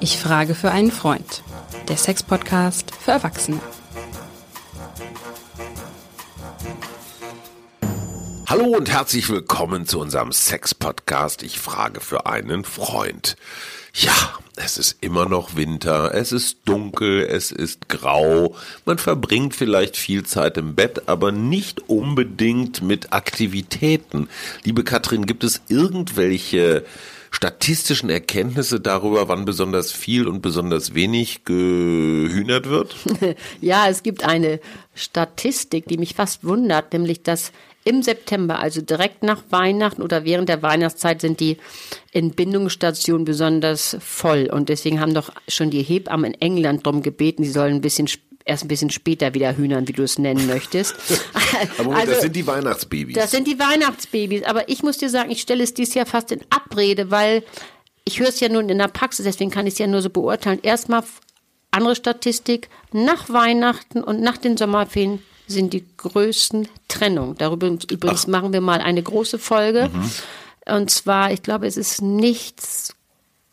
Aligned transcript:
Ich 0.00 0.18
frage 0.18 0.54
für 0.54 0.70
einen 0.70 0.92
Freund. 0.92 1.42
Der 1.88 1.96
Sex-Podcast 1.96 2.94
für 2.94 3.12
Erwachsene. 3.12 3.60
Hallo 8.46 8.64
und 8.64 8.90
herzlich 8.90 9.28
willkommen 9.28 9.86
zu 9.86 10.00
unserem 10.00 10.32
Sex-Podcast. 10.32 11.42
Ich 11.42 11.60
frage 11.60 12.00
für 12.00 12.26
einen 12.26 12.64
Freund. 12.64 13.36
Ja, 13.94 14.12
es 14.64 14.78
ist 14.78 14.98
immer 15.00 15.28
noch 15.28 15.56
Winter, 15.56 16.14
es 16.14 16.32
ist 16.32 16.58
dunkel, 16.64 17.22
es 17.22 17.50
ist 17.50 17.88
grau, 17.88 18.54
man 18.84 18.98
verbringt 18.98 19.54
vielleicht 19.54 19.96
viel 19.96 20.24
Zeit 20.24 20.56
im 20.58 20.74
Bett, 20.74 21.08
aber 21.08 21.32
nicht 21.32 21.88
unbedingt 21.88 22.82
mit 22.82 23.12
Aktivitäten. 23.12 24.28
Liebe 24.64 24.84
Katrin, 24.84 25.26
gibt 25.26 25.44
es 25.44 25.62
irgendwelche 25.68 26.84
statistischen 27.30 28.10
Erkenntnisse 28.10 28.80
darüber, 28.80 29.28
wann 29.28 29.44
besonders 29.44 29.92
viel 29.92 30.26
und 30.26 30.40
besonders 30.40 30.94
wenig 30.94 31.44
gehühnert 31.44 32.68
wird? 32.68 32.96
Ja, 33.60 33.88
es 33.88 34.02
gibt 34.02 34.24
eine 34.24 34.60
Statistik, 34.94 35.86
die 35.86 35.98
mich 35.98 36.14
fast 36.14 36.44
wundert, 36.44 36.92
nämlich 36.92 37.22
dass 37.22 37.52
im 37.84 38.02
September, 38.02 38.58
also 38.58 38.82
direkt 38.82 39.22
nach 39.22 39.42
Weihnachten 39.50 40.02
oder 40.02 40.24
während 40.24 40.48
der 40.48 40.62
Weihnachtszeit, 40.62 41.20
sind 41.20 41.40
die 41.40 41.56
Entbindungsstationen 42.12 43.24
besonders 43.24 43.96
voll. 44.00 44.50
Und 44.52 44.68
deswegen 44.68 45.00
haben 45.00 45.14
doch 45.14 45.30
schon 45.48 45.70
die 45.70 45.82
Hebammen 45.82 46.34
in 46.34 46.40
England 46.40 46.86
darum 46.86 47.02
gebeten, 47.02 47.44
sie 47.44 47.50
sollen 47.50 47.76
ein 47.76 47.80
bisschen 47.80 48.08
erst 48.44 48.64
ein 48.64 48.68
bisschen 48.68 48.90
später 48.90 49.34
wieder 49.34 49.56
hühnern, 49.56 49.86
wie 49.88 49.92
du 49.92 50.02
es 50.02 50.18
nennen 50.18 50.46
möchtest. 50.46 50.94
Aber 51.78 51.94
also, 51.94 52.12
das 52.12 52.22
sind 52.22 52.34
die 52.34 52.46
Weihnachtsbabys. 52.46 53.14
Das 53.14 53.30
sind 53.30 53.46
die 53.46 53.58
Weihnachtsbabys. 53.58 54.44
Aber 54.44 54.68
ich 54.68 54.82
muss 54.82 54.96
dir 54.96 55.10
sagen, 55.10 55.30
ich 55.30 55.42
stelle 55.42 55.62
es 55.62 55.74
dieses 55.74 55.94
Jahr 55.94 56.06
fast 56.06 56.32
in 56.32 56.40
Abrede, 56.48 57.10
weil 57.10 57.44
ich 58.04 58.20
höre 58.20 58.28
es 58.28 58.40
ja 58.40 58.48
nun 58.48 58.70
in 58.70 58.78
der 58.78 58.88
Praxis, 58.88 59.24
deswegen 59.24 59.50
kann 59.50 59.66
ich 59.66 59.74
es 59.74 59.78
ja 59.78 59.86
nur 59.86 60.00
so 60.00 60.08
beurteilen. 60.08 60.60
Erstmal 60.62 61.04
andere 61.70 61.94
Statistik, 61.94 62.70
nach 62.92 63.28
Weihnachten 63.28 64.02
und 64.02 64.20
nach 64.22 64.38
den 64.38 64.56
Sommerferien 64.56 65.22
sind 65.48 65.72
die 65.72 65.84
größten 65.96 66.68
Trennungen. 66.86 67.36
Darüber 67.38 67.66
übrigens 67.66 68.24
Ach. 68.24 68.28
machen 68.28 68.52
wir 68.52 68.60
mal 68.60 68.80
eine 68.80 69.02
große 69.02 69.38
Folge. 69.38 69.90
Mhm. 69.92 70.10
Und 70.74 70.90
zwar, 70.90 71.32
ich 71.32 71.42
glaube, 71.42 71.66
es 71.66 71.76
ist 71.76 72.02
nichts 72.02 72.94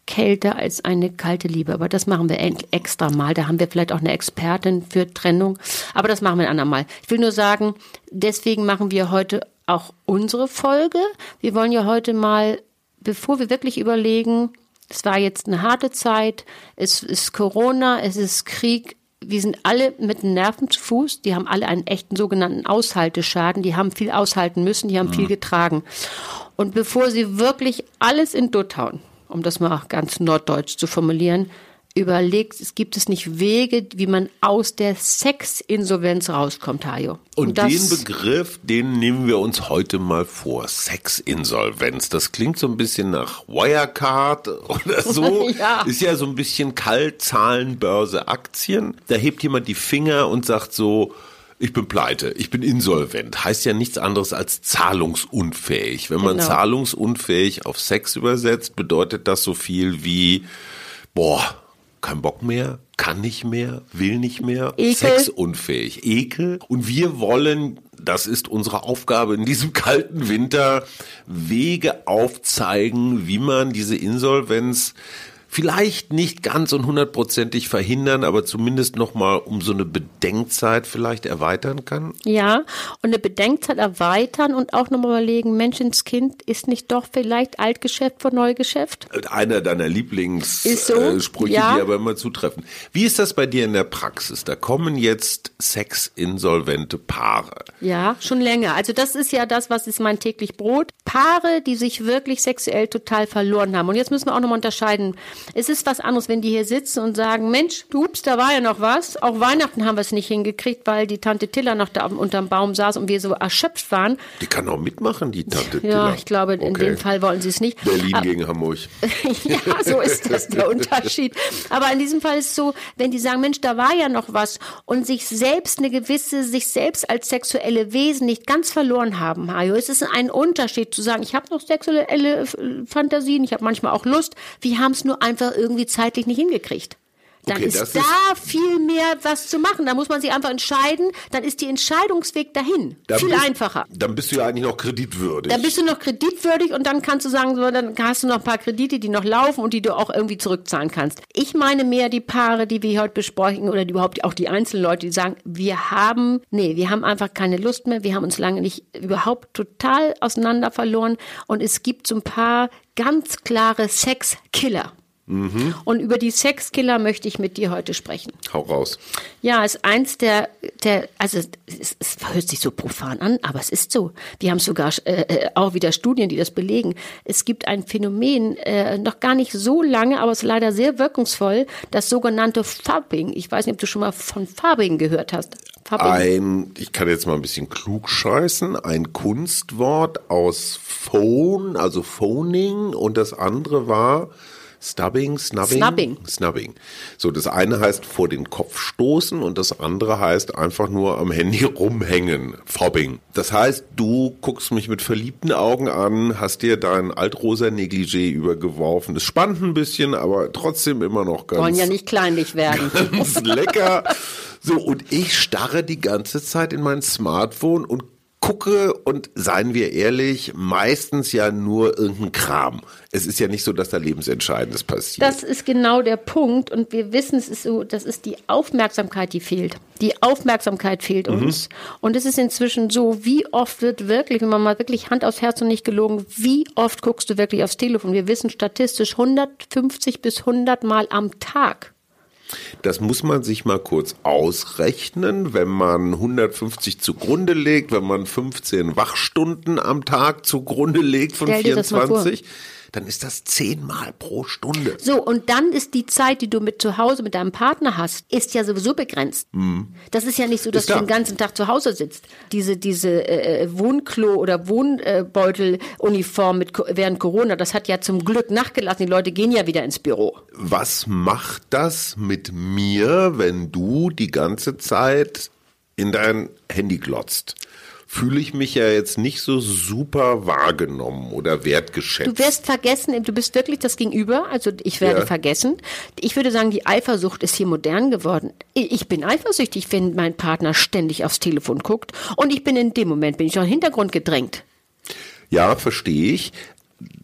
kälter 0.06 0.58
als 0.58 0.86
eine 0.86 1.12
kalte 1.12 1.48
Liebe. 1.48 1.74
Aber 1.74 1.90
das 1.90 2.06
machen 2.08 2.30
wir 2.30 2.40
extra 2.72 3.10
mal. 3.10 3.34
Da 3.34 3.48
haben 3.48 3.60
wir 3.60 3.68
vielleicht 3.68 3.92
auch 3.92 4.00
eine 4.00 4.12
Expertin 4.12 4.84
für 4.84 5.12
Trennung. 5.12 5.58
Aber 5.94 6.08
das 6.08 6.22
machen 6.22 6.40
wir 6.40 6.46
ein 6.46 6.52
andermal. 6.52 6.86
Ich 7.04 7.10
will 7.10 7.20
nur 7.20 7.32
sagen, 7.32 7.74
deswegen 8.12 8.66
machen 8.66 8.92
wir 8.92 9.10
heute 9.12 9.48
auch 9.66 9.94
unsere 10.06 10.48
Folge. 10.48 11.00
Wir 11.40 11.56
wollen 11.56 11.72
ja 11.72 11.86
heute 11.86 12.14
mal, 12.14 12.62
bevor 13.00 13.40
wir 13.40 13.50
wirklich 13.50 13.80
überlegen, 13.80 14.52
es 14.90 15.04
war 15.06 15.18
jetzt 15.18 15.48
eine 15.48 15.64
harte 15.64 15.90
Zeit, 15.90 16.46
es 16.76 17.02
ist 17.02 17.34
Corona, 17.34 18.02
es 18.02 18.18
ist 18.18 18.46
Krieg, 18.46 18.98
wir 19.30 19.42
sind 19.42 19.58
alle 19.64 19.94
mit 20.00 20.24
Nerven 20.24 20.70
zu 20.70 20.80
Fuß, 20.80 21.22
die 21.22 21.36
haben 21.36 21.48
alle 21.48 21.68
einen 21.68 21.88
echten 21.88 22.16
sogenannten 22.16 22.66
Aushalteschaden, 22.66 23.64
die 23.64 23.76
haben 23.76 23.92
viel 23.92 24.12
aushalten 24.12 24.64
müssen, 24.64 24.88
die 24.88 25.00
haben 25.00 25.08
mhm. 25.10 25.14
viel 25.14 25.28
getragen. 25.28 25.84
Und 26.56 26.74
bevor 26.74 27.12
sie 27.12 27.38
wirklich 27.38 27.84
alles 28.00 28.34
in 28.34 28.52
Dutt 28.52 28.78
hauen, 28.78 29.02
um 29.28 29.44
das 29.44 29.60
mal 29.60 29.82
ganz 29.90 30.20
norddeutsch 30.20 30.78
zu 30.78 30.88
formulieren, 30.88 31.50
überlegt, 31.96 32.60
es 32.60 32.76
gibt 32.76 32.98
es 32.98 33.08
nicht 33.08 33.40
Wege, 33.40 33.88
wie 33.96 34.06
man 34.06 34.30
aus 34.42 34.76
der 34.76 34.96
Sexinsolvenz 34.96 36.30
rauskommt, 36.30 36.86
Hajo. 36.86 37.20
Und, 37.36 37.48
Und 37.48 37.58
den 37.58 37.90
Begriff, 37.90 38.60
den 38.64 39.00
nehmen 39.00 39.28
wir 39.28 39.40
uns 39.40 39.70
heute 39.70 39.98
mal 39.98 40.26
vor. 40.26 40.68
Sexinsolvenz. 40.68 42.10
Das 42.10 42.34
klingt 42.34 42.60
so 42.60 42.68
ein 42.68 42.76
bisschen 42.76 43.12
nach 43.12 43.48
Wirecard 43.48 44.50
oder 44.50 45.02
so. 45.02 45.50
ja. 45.58 45.84
Ist 45.84 46.02
ja 46.02 46.18
so 46.18 46.26
ein 46.26 46.36
bisschen 46.36 46.76
Kaltzahlenbörse 46.76 48.28
Aktien. 48.28 48.98
Da 49.08 49.16
hebt 49.16 49.42
jemand 49.42 49.70
die 49.70 49.74
Finger 49.74 50.28
und 50.28 50.46
sagt 50.46 50.74
so, 50.74 51.16
ich 51.60 51.72
bin 51.72 51.88
pleite, 51.88 52.32
ich 52.32 52.50
bin 52.50 52.62
insolvent. 52.62 53.46
Heißt 53.46 53.64
ja 53.64 53.72
nichts 53.74 53.98
anderes 53.98 54.34
als 54.34 54.62
zahlungsunfähig. 54.62 56.10
Wenn 56.10 56.20
man 56.20 56.36
genau. 56.36 56.50
zahlungsunfähig 56.50 57.66
auf 57.66 57.80
Sex 57.80 58.18
übersetzt, 58.18 58.76
bedeutet 58.76 59.30
das 59.30 59.44
so 59.44 59.54
viel 59.54 60.04
wie, 60.04 60.44
boah, 61.14 61.56
kein 62.06 62.22
Bock 62.22 62.44
mehr, 62.44 62.78
kann 62.98 63.20
nicht 63.20 63.46
mehr, 63.46 63.82
will 63.92 64.20
nicht 64.20 64.40
mehr, 64.42 64.74
Ekel. 64.78 64.94
sexunfähig, 64.96 66.06
Ekel. 66.06 66.60
Und 66.68 66.88
wir 66.88 67.20
wollen, 67.20 67.80
das 68.00 68.28
ist 68.28 68.48
unsere 68.48 68.84
Aufgabe 68.84 69.34
in 69.34 69.44
diesem 69.44 69.74
kalten 69.74 70.30
Winter, 70.30 70.84
Wege 71.26 72.08
aufzeigen, 72.08 73.28
wie 73.28 73.40
man 73.40 73.74
diese 73.74 73.96
Insolvenz 73.96 74.94
vielleicht 75.56 76.12
nicht 76.12 76.44
ganz 76.44 76.74
und 76.74 76.86
hundertprozentig 76.86 77.70
verhindern, 77.70 78.26
aber 78.26 78.44
zumindest 78.44 78.98
nochmal 78.98 79.38
um 79.38 79.62
so 79.62 79.72
eine 79.72 79.86
Bedenkzeit 79.86 80.86
vielleicht 80.86 81.26
erweitern 81.26 81.86
kann? 81.86 82.14
Ja, 82.26 82.66
und 83.02 83.14
eine 83.14 83.20
Bedenkzeit 83.20 83.78
erweitern 83.78 84.54
und 84.54 84.74
auch 84.74 84.90
nochmal 84.90 85.12
überlegen, 85.12 85.56
Menschenskind 85.56 86.42
ist 86.42 86.68
nicht 86.68 86.92
doch 86.92 87.06
vielleicht 87.10 87.58
Altgeschäft 87.58 88.22
vor 88.22 88.34
Neugeschäft? 88.34 89.08
Einer 89.32 89.62
deiner 89.62 89.88
Lieblingssprüche, 89.88 90.76
so, 90.76 91.46
äh, 91.46 91.50
ja. 91.52 91.76
die 91.76 91.82
aber 91.82 91.96
immer 91.96 92.18
zutreffen. 92.18 92.66
Wie 92.92 93.06
ist 93.06 93.18
das 93.18 93.34
bei 93.34 93.46
dir 93.46 93.64
in 93.64 93.72
der 93.72 93.86
Praxis? 93.86 94.44
Da 94.44 94.58
kommen 94.58 94.98
jetzt 94.98 95.54
sexinsolvente 95.60 96.98
Paare. 96.98 97.64
Ja, 97.80 98.18
schon 98.20 98.42
länger. 98.42 98.76
Also 98.76 98.92
das 98.92 99.16
ist 99.16 99.32
ja 99.32 99.46
das, 99.46 99.70
was 99.70 99.88
ist 99.88 100.02
mein 100.02 100.20
täglich 100.20 100.58
Brot. 100.58 100.92
Paare, 101.06 101.62
die 101.66 101.78
sich 101.78 102.04
wirklich 102.04 102.42
sexuell 102.42 102.90
total 102.90 103.26
verloren 103.26 103.78
haben. 103.78 103.88
Und 103.88 103.96
jetzt 103.96 104.12
müssen 104.12 104.26
wir 104.26 104.36
auch 104.36 104.42
nochmal 104.42 104.58
unterscheiden. 104.58 105.16
Es 105.54 105.70
ist 105.70 105.86
was 105.86 106.00
anderes, 106.00 106.28
wenn 106.28 106.42
die 106.42 106.50
hier 106.50 106.66
sitzen 106.66 107.02
und 107.02 107.16
sagen, 107.16 107.52
Mensch, 107.52 107.86
ups, 107.94 108.22
da 108.22 108.38
war 108.38 108.54
ja 108.54 108.62
noch 108.62 108.80
was. 108.80 109.22
Auch 109.22 109.40
Weihnachten 109.40 109.86
haben 109.86 109.96
wir 109.96 110.02
es 110.02 110.12
nicht 110.12 110.28
hingekriegt, 110.28 110.88
weil 110.88 111.08
die 111.08 111.20
Tante 111.20 111.48
Tilla 111.48 111.76
noch 111.76 111.90
da 111.90 112.06
unterm 112.08 112.50
Baum 112.50 112.76
saß 112.76 112.98
und 112.98 113.08
wir 113.08 113.20
so 113.22 113.32
erschöpft 113.32 113.92
waren. 113.92 114.18
Die 114.42 114.48
kann 114.48 114.68
auch 114.68 114.80
mitmachen, 114.80 115.32
die 115.32 115.44
Tante 115.44 115.82
Tilla. 115.82 116.10
Ja, 116.10 116.16
ich 116.16 116.26
glaube, 116.26 116.56
in 116.56 116.74
dem 116.74 116.98
Fall 116.98 117.22
wollen 117.22 117.42
sie 117.42 117.50
es 117.50 117.62
nicht. 117.62 117.84
Berlin 117.84 118.16
Aber, 118.16 118.26
gegen 118.26 118.48
Hamburg. 118.48 118.78
ja, 119.44 119.60
so 119.84 120.02
ist 120.02 120.30
das 120.32 120.48
der 120.48 120.68
Unterschied. 120.70 121.36
Aber 121.70 121.92
in 121.92 122.00
diesem 122.00 122.22
Fall 122.22 122.38
ist 122.38 122.50
es 122.50 122.56
so, 122.56 122.74
wenn 122.96 123.12
die 123.12 123.20
sagen, 123.20 123.42
Mensch, 123.42 123.62
da 123.62 123.78
war 123.78 123.94
ja 123.94 124.10
noch 124.10 124.26
was 124.28 124.60
und 124.86 125.06
sich 125.06 125.28
selbst 125.28 125.80
eine 125.80 125.90
gewisse, 125.90 126.44
sich 126.44 126.68
selbst 126.68 127.10
als 127.10 127.30
sexuelle 127.30 127.94
Wesen 127.94 128.26
nicht 128.26 128.48
ganz 128.48 128.72
verloren 128.72 129.20
haben, 129.20 129.54
Hajo. 129.54 129.76
Es 129.76 129.90
ist 129.90 130.04
ein 130.04 130.32
Unterschied 130.32 130.94
zu 130.94 131.02
sagen, 131.02 131.24
ich 131.24 131.36
habe 131.36 131.48
noch 131.52 131.62
sexuelle 131.62 132.46
Fantasien, 132.86 133.44
ich 133.44 133.54
habe 133.54 133.64
manchmal 133.64 133.94
auch 133.94 134.06
Lust. 134.06 134.36
Wir 134.62 134.80
haben 134.80 134.92
es 134.92 135.04
nur 135.06 135.22
ein 135.22 135.35
einfach 135.36 135.58
irgendwie 135.58 135.86
zeitlich 135.86 136.28
nicht 136.28 136.38
hingekriegt. 136.38 136.98
Dann 137.46 137.58
okay, 137.58 137.68
ist 137.68 137.96
da 137.96 138.02
ist 138.34 138.42
viel 138.44 138.80
mehr 138.80 139.18
was 139.22 139.50
zu 139.50 139.60
machen. 139.60 139.86
Da 139.86 139.94
muss 139.94 140.10
man 140.10 140.20
sich 140.20 140.32
einfach 140.32 140.50
entscheiden. 140.50 141.12
Dann 141.32 141.44
ist 141.44 141.62
die 141.62 141.68
Entscheidungsweg 141.68 142.54
dahin 142.54 142.96
viel 143.18 143.30
bist, 143.30 143.46
einfacher. 143.46 143.86
Dann 143.90 144.16
bist 144.16 144.32
du 144.32 144.38
ja 144.38 144.48
eigentlich 144.48 144.66
noch 144.66 144.78
kreditwürdig. 144.78 145.52
Dann 145.52 145.62
bist 145.62 145.78
du 145.78 145.86
noch 145.86 146.00
kreditwürdig 146.00 146.74
und 146.74 146.88
dann 146.88 147.04
kannst 147.04 147.26
du 147.26 147.30
sagen, 147.30 147.56
so, 147.56 147.70
dann 147.70 147.94
hast 148.00 148.24
du 148.24 148.28
noch 148.28 148.38
ein 148.38 148.44
paar 148.44 148.58
Kredite, 148.58 148.98
die 148.98 149.10
noch 149.10 149.24
laufen 149.24 149.64
und 149.64 149.74
die 149.74 149.82
du 149.82 149.96
auch 149.96 150.10
irgendwie 150.10 150.38
zurückzahlen 150.38 150.90
kannst. 150.90 151.22
Ich 151.34 151.54
meine 151.54 151.84
mehr 151.84 152.10
die 152.10 152.22
Paare, 152.22 152.66
die 152.66 152.82
wir 152.82 153.00
heute 153.02 153.14
besprechen 153.14 153.70
oder 153.70 153.86
die 153.86 153.92
überhaupt 153.92 154.24
auch 154.24 154.34
die 154.34 154.50
einzelnen 154.50 154.84
Leute, 154.84 155.06
die 155.06 155.14
sagen, 155.14 155.36
wir 155.46 155.92
haben, 155.92 156.42
nee, 156.50 156.76
wir 156.76 156.90
haben 156.90 157.04
einfach 157.04 157.32
keine 157.32 157.58
Lust 157.58 157.86
mehr. 157.86 158.04
Wir 158.04 158.16
haben 158.16 158.24
uns 158.24 158.40
lange 158.40 158.62
nicht 158.62 158.86
überhaupt 159.00 159.54
total 159.54 160.16
auseinander 160.20 160.72
verloren 160.72 161.18
und 161.46 161.62
es 161.62 161.84
gibt 161.84 162.08
so 162.08 162.16
ein 162.16 162.24
paar 162.24 162.72
ganz 162.96 163.44
klare 163.44 163.88
Sexkiller. 163.88 164.94
Mhm. 165.28 165.74
Und 165.86 166.00
über 166.02 166.20
die 166.20 166.30
Sexkiller 166.30 167.00
möchte 167.00 167.28
ich 167.28 167.40
mit 167.40 167.58
dir 167.58 167.72
heute 167.72 167.96
sprechen. 167.96 168.32
Hau 168.54 168.62
raus. 168.62 169.00
Ja, 169.42 169.64
ist 169.64 169.84
eins 169.84 170.20
der, 170.20 170.50
der 170.84 171.10
also 171.18 171.40
es, 171.66 171.96
es 171.98 172.18
hört 172.32 172.48
sich 172.48 172.60
so 172.60 172.70
profan 172.70 173.20
an, 173.22 173.40
aber 173.42 173.60
es 173.60 173.72
ist 173.72 173.92
so. 173.92 174.12
Wir 174.40 174.52
haben 174.52 174.60
sogar 174.60 174.92
äh, 175.06 175.22
äh, 175.22 175.50
auch 175.56 175.74
wieder 175.74 175.92
Studien, 175.92 176.30
die 176.30 176.38
das 176.38 176.52
belegen. 176.52 176.94
Es 177.24 177.44
gibt 177.44 177.68
ein 177.68 177.84
Phänomen, 177.88 178.56
äh, 178.58 179.00
noch 179.00 179.20
gar 179.20 179.34
nicht 179.34 179.52
so 179.52 179.82
lange, 179.82 180.20
aber 180.20 180.32
es 180.32 180.40
ist 180.40 180.44
leider 180.44 180.72
sehr 180.72 181.00
wirkungsvoll, 181.00 181.66
das 181.90 182.08
sogenannte 182.08 182.64
Fabbing. 182.64 183.34
Ich 183.34 183.52
weiß 183.52 183.66
nicht, 183.66 183.74
ob 183.74 183.80
du 183.80 183.88
schon 183.88 184.02
mal 184.02 184.12
von 184.12 184.46
Fabbing 184.46 185.00
gehört 185.00 185.34
hast. 185.34 185.58
Fabbing. 185.86 186.08
Ein, 186.08 186.72
ich 186.78 186.92
kann 186.92 187.08
jetzt 187.08 187.26
mal 187.26 187.34
ein 187.34 187.42
bisschen 187.42 187.70
klug 187.70 188.10
scheißen, 188.10 188.76
ein 188.76 189.12
Kunstwort 189.12 190.30
aus 190.30 190.80
Phone, 190.84 191.78
also 191.78 192.04
Phoning 192.04 192.94
und 192.94 193.18
das 193.18 193.34
andere 193.34 193.88
war 193.88 194.30
Stubbing, 194.82 195.38
Snubbing? 195.38 195.78
Snubbing. 195.78 196.18
Snubbing. 196.28 196.76
So, 197.18 197.32
das 197.32 197.48
eine 197.48 197.80
heißt 197.80 198.06
vor 198.06 198.30
den 198.30 198.50
Kopf 198.50 198.80
stoßen 198.80 199.42
und 199.42 199.58
das 199.58 199.80
andere 199.80 200.20
heißt 200.20 200.56
einfach 200.56 200.90
nur 200.90 201.18
am 201.18 201.32
Handy 201.32 201.64
rumhängen. 201.64 202.56
Fobbing. 202.66 203.20
Das 203.34 203.52
heißt, 203.52 203.86
du 203.96 204.36
guckst 204.42 204.72
mich 204.72 204.88
mit 204.88 205.02
verliebten 205.02 205.52
Augen 205.52 205.90
an, 205.90 206.40
hast 206.40 206.62
dir 206.62 206.78
dein 206.78 207.12
altrosa 207.12 207.68
Negligé 207.68 208.30
übergeworfen. 208.30 209.14
Das 209.14 209.24
spannt 209.24 209.62
ein 209.62 209.74
bisschen, 209.74 210.14
aber 210.14 210.52
trotzdem 210.52 211.02
immer 211.02 211.26
noch 211.26 211.48
ganz. 211.48 211.62
Wollen 211.62 211.76
ja 211.76 211.88
nicht 211.88 212.06
kleinlich 212.06 212.56
werden. 212.56 212.92
Ganz 213.12 213.42
lecker. 213.42 214.04
So, 214.62 214.80
und 214.80 215.12
ich 215.12 215.38
starre 215.38 215.84
die 215.84 216.02
ganze 216.02 216.44
Zeit 216.44 216.74
in 216.74 216.82
mein 216.82 217.02
Smartphone 217.02 217.86
und 217.86 218.04
gucke 218.46 218.94
und 218.94 219.32
seien 219.34 219.74
wir 219.74 219.92
ehrlich, 219.92 220.54
meistens 220.54 221.32
ja 221.32 221.52
nur 221.52 221.98
irgendein 221.98 222.32
Kram. 222.32 222.82
Es 223.12 223.26
ist 223.26 223.40
ja 223.40 223.48
nicht 223.48 223.64
so, 223.64 223.74
dass 223.74 223.90
da 223.90 223.98
Lebensentscheidendes 223.98 224.84
passiert. 224.84 225.28
Das 225.28 225.42
ist 225.42 225.66
genau 225.66 226.04
der 226.04 226.18
Punkt 226.18 226.70
und 226.70 226.92
wir 226.92 227.12
wissen, 227.12 227.40
es 227.40 227.50
ist 227.50 227.64
so, 227.64 227.84
das 227.84 228.04
ist 228.04 228.26
die 228.26 228.38
Aufmerksamkeit, 228.46 229.34
die 229.34 229.40
fehlt. 229.40 229.78
Die 230.00 230.22
Aufmerksamkeit 230.22 231.02
fehlt 231.02 231.28
mhm. 231.28 231.42
uns. 231.42 231.70
Und 232.02 232.16
es 232.16 232.26
ist 232.26 232.38
inzwischen 232.38 232.92
so, 232.92 233.26
wie 233.26 233.52
oft 233.52 233.82
wird 233.82 234.08
wirklich, 234.08 234.42
wenn 234.42 234.50
man 234.50 234.62
mal 234.62 234.78
wirklich 234.78 235.10
Hand 235.10 235.26
aufs 235.26 235.42
Herz 235.42 235.60
und 235.64 235.68
nicht 235.68 235.84
gelogen, 235.84 236.24
wie 236.30 236.66
oft 236.76 237.02
guckst 237.02 237.32
du 237.32 237.40
wirklich 237.40 237.64
aufs 237.64 237.78
Telefon? 237.78 238.14
Wir 238.14 238.28
wissen 238.28 238.52
statistisch 238.52 239.14
150 239.14 240.22
bis 240.22 240.42
100 240.42 240.84
Mal 240.84 241.08
am 241.10 241.40
Tag. 241.40 241.95
Das 242.82 243.00
muss 243.02 243.24
man 243.24 243.44
sich 243.44 243.66
mal 243.66 243.80
kurz 243.80 244.16
ausrechnen, 244.24 245.54
wenn 245.54 245.68
man 245.68 246.14
150 246.14 247.00
zugrunde 247.00 247.54
legt, 247.54 247.92
wenn 247.92 248.04
man 248.04 248.26
15 248.26 248.96
Wachstunden 248.96 249.80
am 249.80 250.06
Tag 250.06 250.46
zugrunde 250.46 251.02
legt 251.02 251.36
von 251.36 251.48
Stell 251.48 251.64
24 251.84 252.44
dann 252.96 253.08
ist 253.08 253.24
das 253.24 253.44
zehnmal 253.44 254.14
pro 254.18 254.46
Stunde. 254.46 254.96
So, 255.02 255.22
und 255.22 255.50
dann 255.50 255.74
ist 255.74 255.94
die 255.94 256.06
Zeit, 256.06 256.42
die 256.42 256.50
du 256.50 256.62
mit 256.62 256.82
zu 256.82 256.98
Hause 256.98 257.24
mit 257.24 257.36
deinem 257.36 257.52
Partner 257.52 257.98
hast, 257.98 258.26
ist 258.32 258.54
ja 258.54 258.64
sowieso 258.64 258.94
begrenzt. 258.94 259.50
Mhm. 259.52 259.90
Das 260.12 260.24
ist 260.24 260.38
ja 260.38 260.48
nicht 260.48 260.64
so, 260.64 260.72
dass 260.72 260.86
du 260.86 260.94
den 260.94 261.06
ganzen 261.06 261.36
Tag 261.36 261.58
zu 261.58 261.68
Hause 261.68 261.94
sitzt. 261.94 262.24
Diese, 262.54 262.78
diese 262.78 263.10
äh, 263.28 263.64
äh 263.64 263.70
Wohnklo- 263.78 264.36
oder 264.36 264.70
Wohnbeuteluniform 264.70 266.58
mit 266.58 266.72
während 266.88 267.20
Corona, 267.20 267.58
das 267.58 267.74
hat 267.74 267.90
ja 267.90 268.00
zum 268.00 268.24
Glück 268.24 268.50
nachgelassen. 268.50 269.06
Die 269.06 269.12
Leute 269.12 269.34
gehen 269.34 269.52
ja 269.52 269.68
wieder 269.68 269.84
ins 269.84 270.00
Büro. 270.00 270.38
Was 270.54 271.06
macht 271.06 271.64
das 271.72 272.16
mit 272.16 272.54
mir, 272.54 273.38
wenn 273.38 273.74
du 273.74 274.10
die 274.10 274.32
ganze 274.32 274.78
Zeit 274.78 275.52
in 275.98 276.14
dein 276.14 276.50
Handy 276.72 276.98
glotzt? 276.98 277.56
Fühle 278.08 278.40
ich 278.40 278.54
mich 278.54 278.76
ja 278.76 278.88
jetzt 278.88 279.18
nicht 279.18 279.42
so 279.42 279.60
super 279.60 280.46
wahrgenommen 280.46 281.32
oder 281.32 281.66
wertgeschätzt. 281.66 282.30
Du 282.30 282.44
wirst 282.44 282.66
vergessen, 282.66 283.24
du 283.24 283.34
bist 283.34 283.56
wirklich 283.56 283.80
das 283.80 283.98
Gegenüber, 283.98 284.48
also 284.52 284.72
ich 284.84 285.02
werde 285.02 285.22
ja. 285.22 285.26
vergessen. 285.26 285.78
Ich 286.20 286.36
würde 286.36 286.52
sagen, 286.52 286.72
die 286.72 286.86
Eifersucht 286.86 287.44
ist 287.44 287.56
hier 287.56 287.68
modern 287.68 288.12
geworden. 288.12 288.54
Ich 288.74 289.08
bin 289.08 289.24
eifersüchtig, 289.24 289.92
wenn 289.92 290.16
mein 290.16 290.36
Partner 290.36 290.74
ständig 290.74 291.26
aufs 291.26 291.40
Telefon 291.40 291.80
guckt 291.80 292.12
und 292.38 292.54
ich 292.54 292.64
bin 292.64 292.76
in 292.76 292.94
dem 292.94 293.08
Moment, 293.08 293.38
bin 293.38 293.48
ich 293.48 293.58
auch 293.58 293.64
im 293.64 293.70
Hintergrund 293.70 294.12
gedrängt. 294.12 294.64
Ja, 295.50 295.76
verstehe 295.76 296.34
ich. 296.34 296.52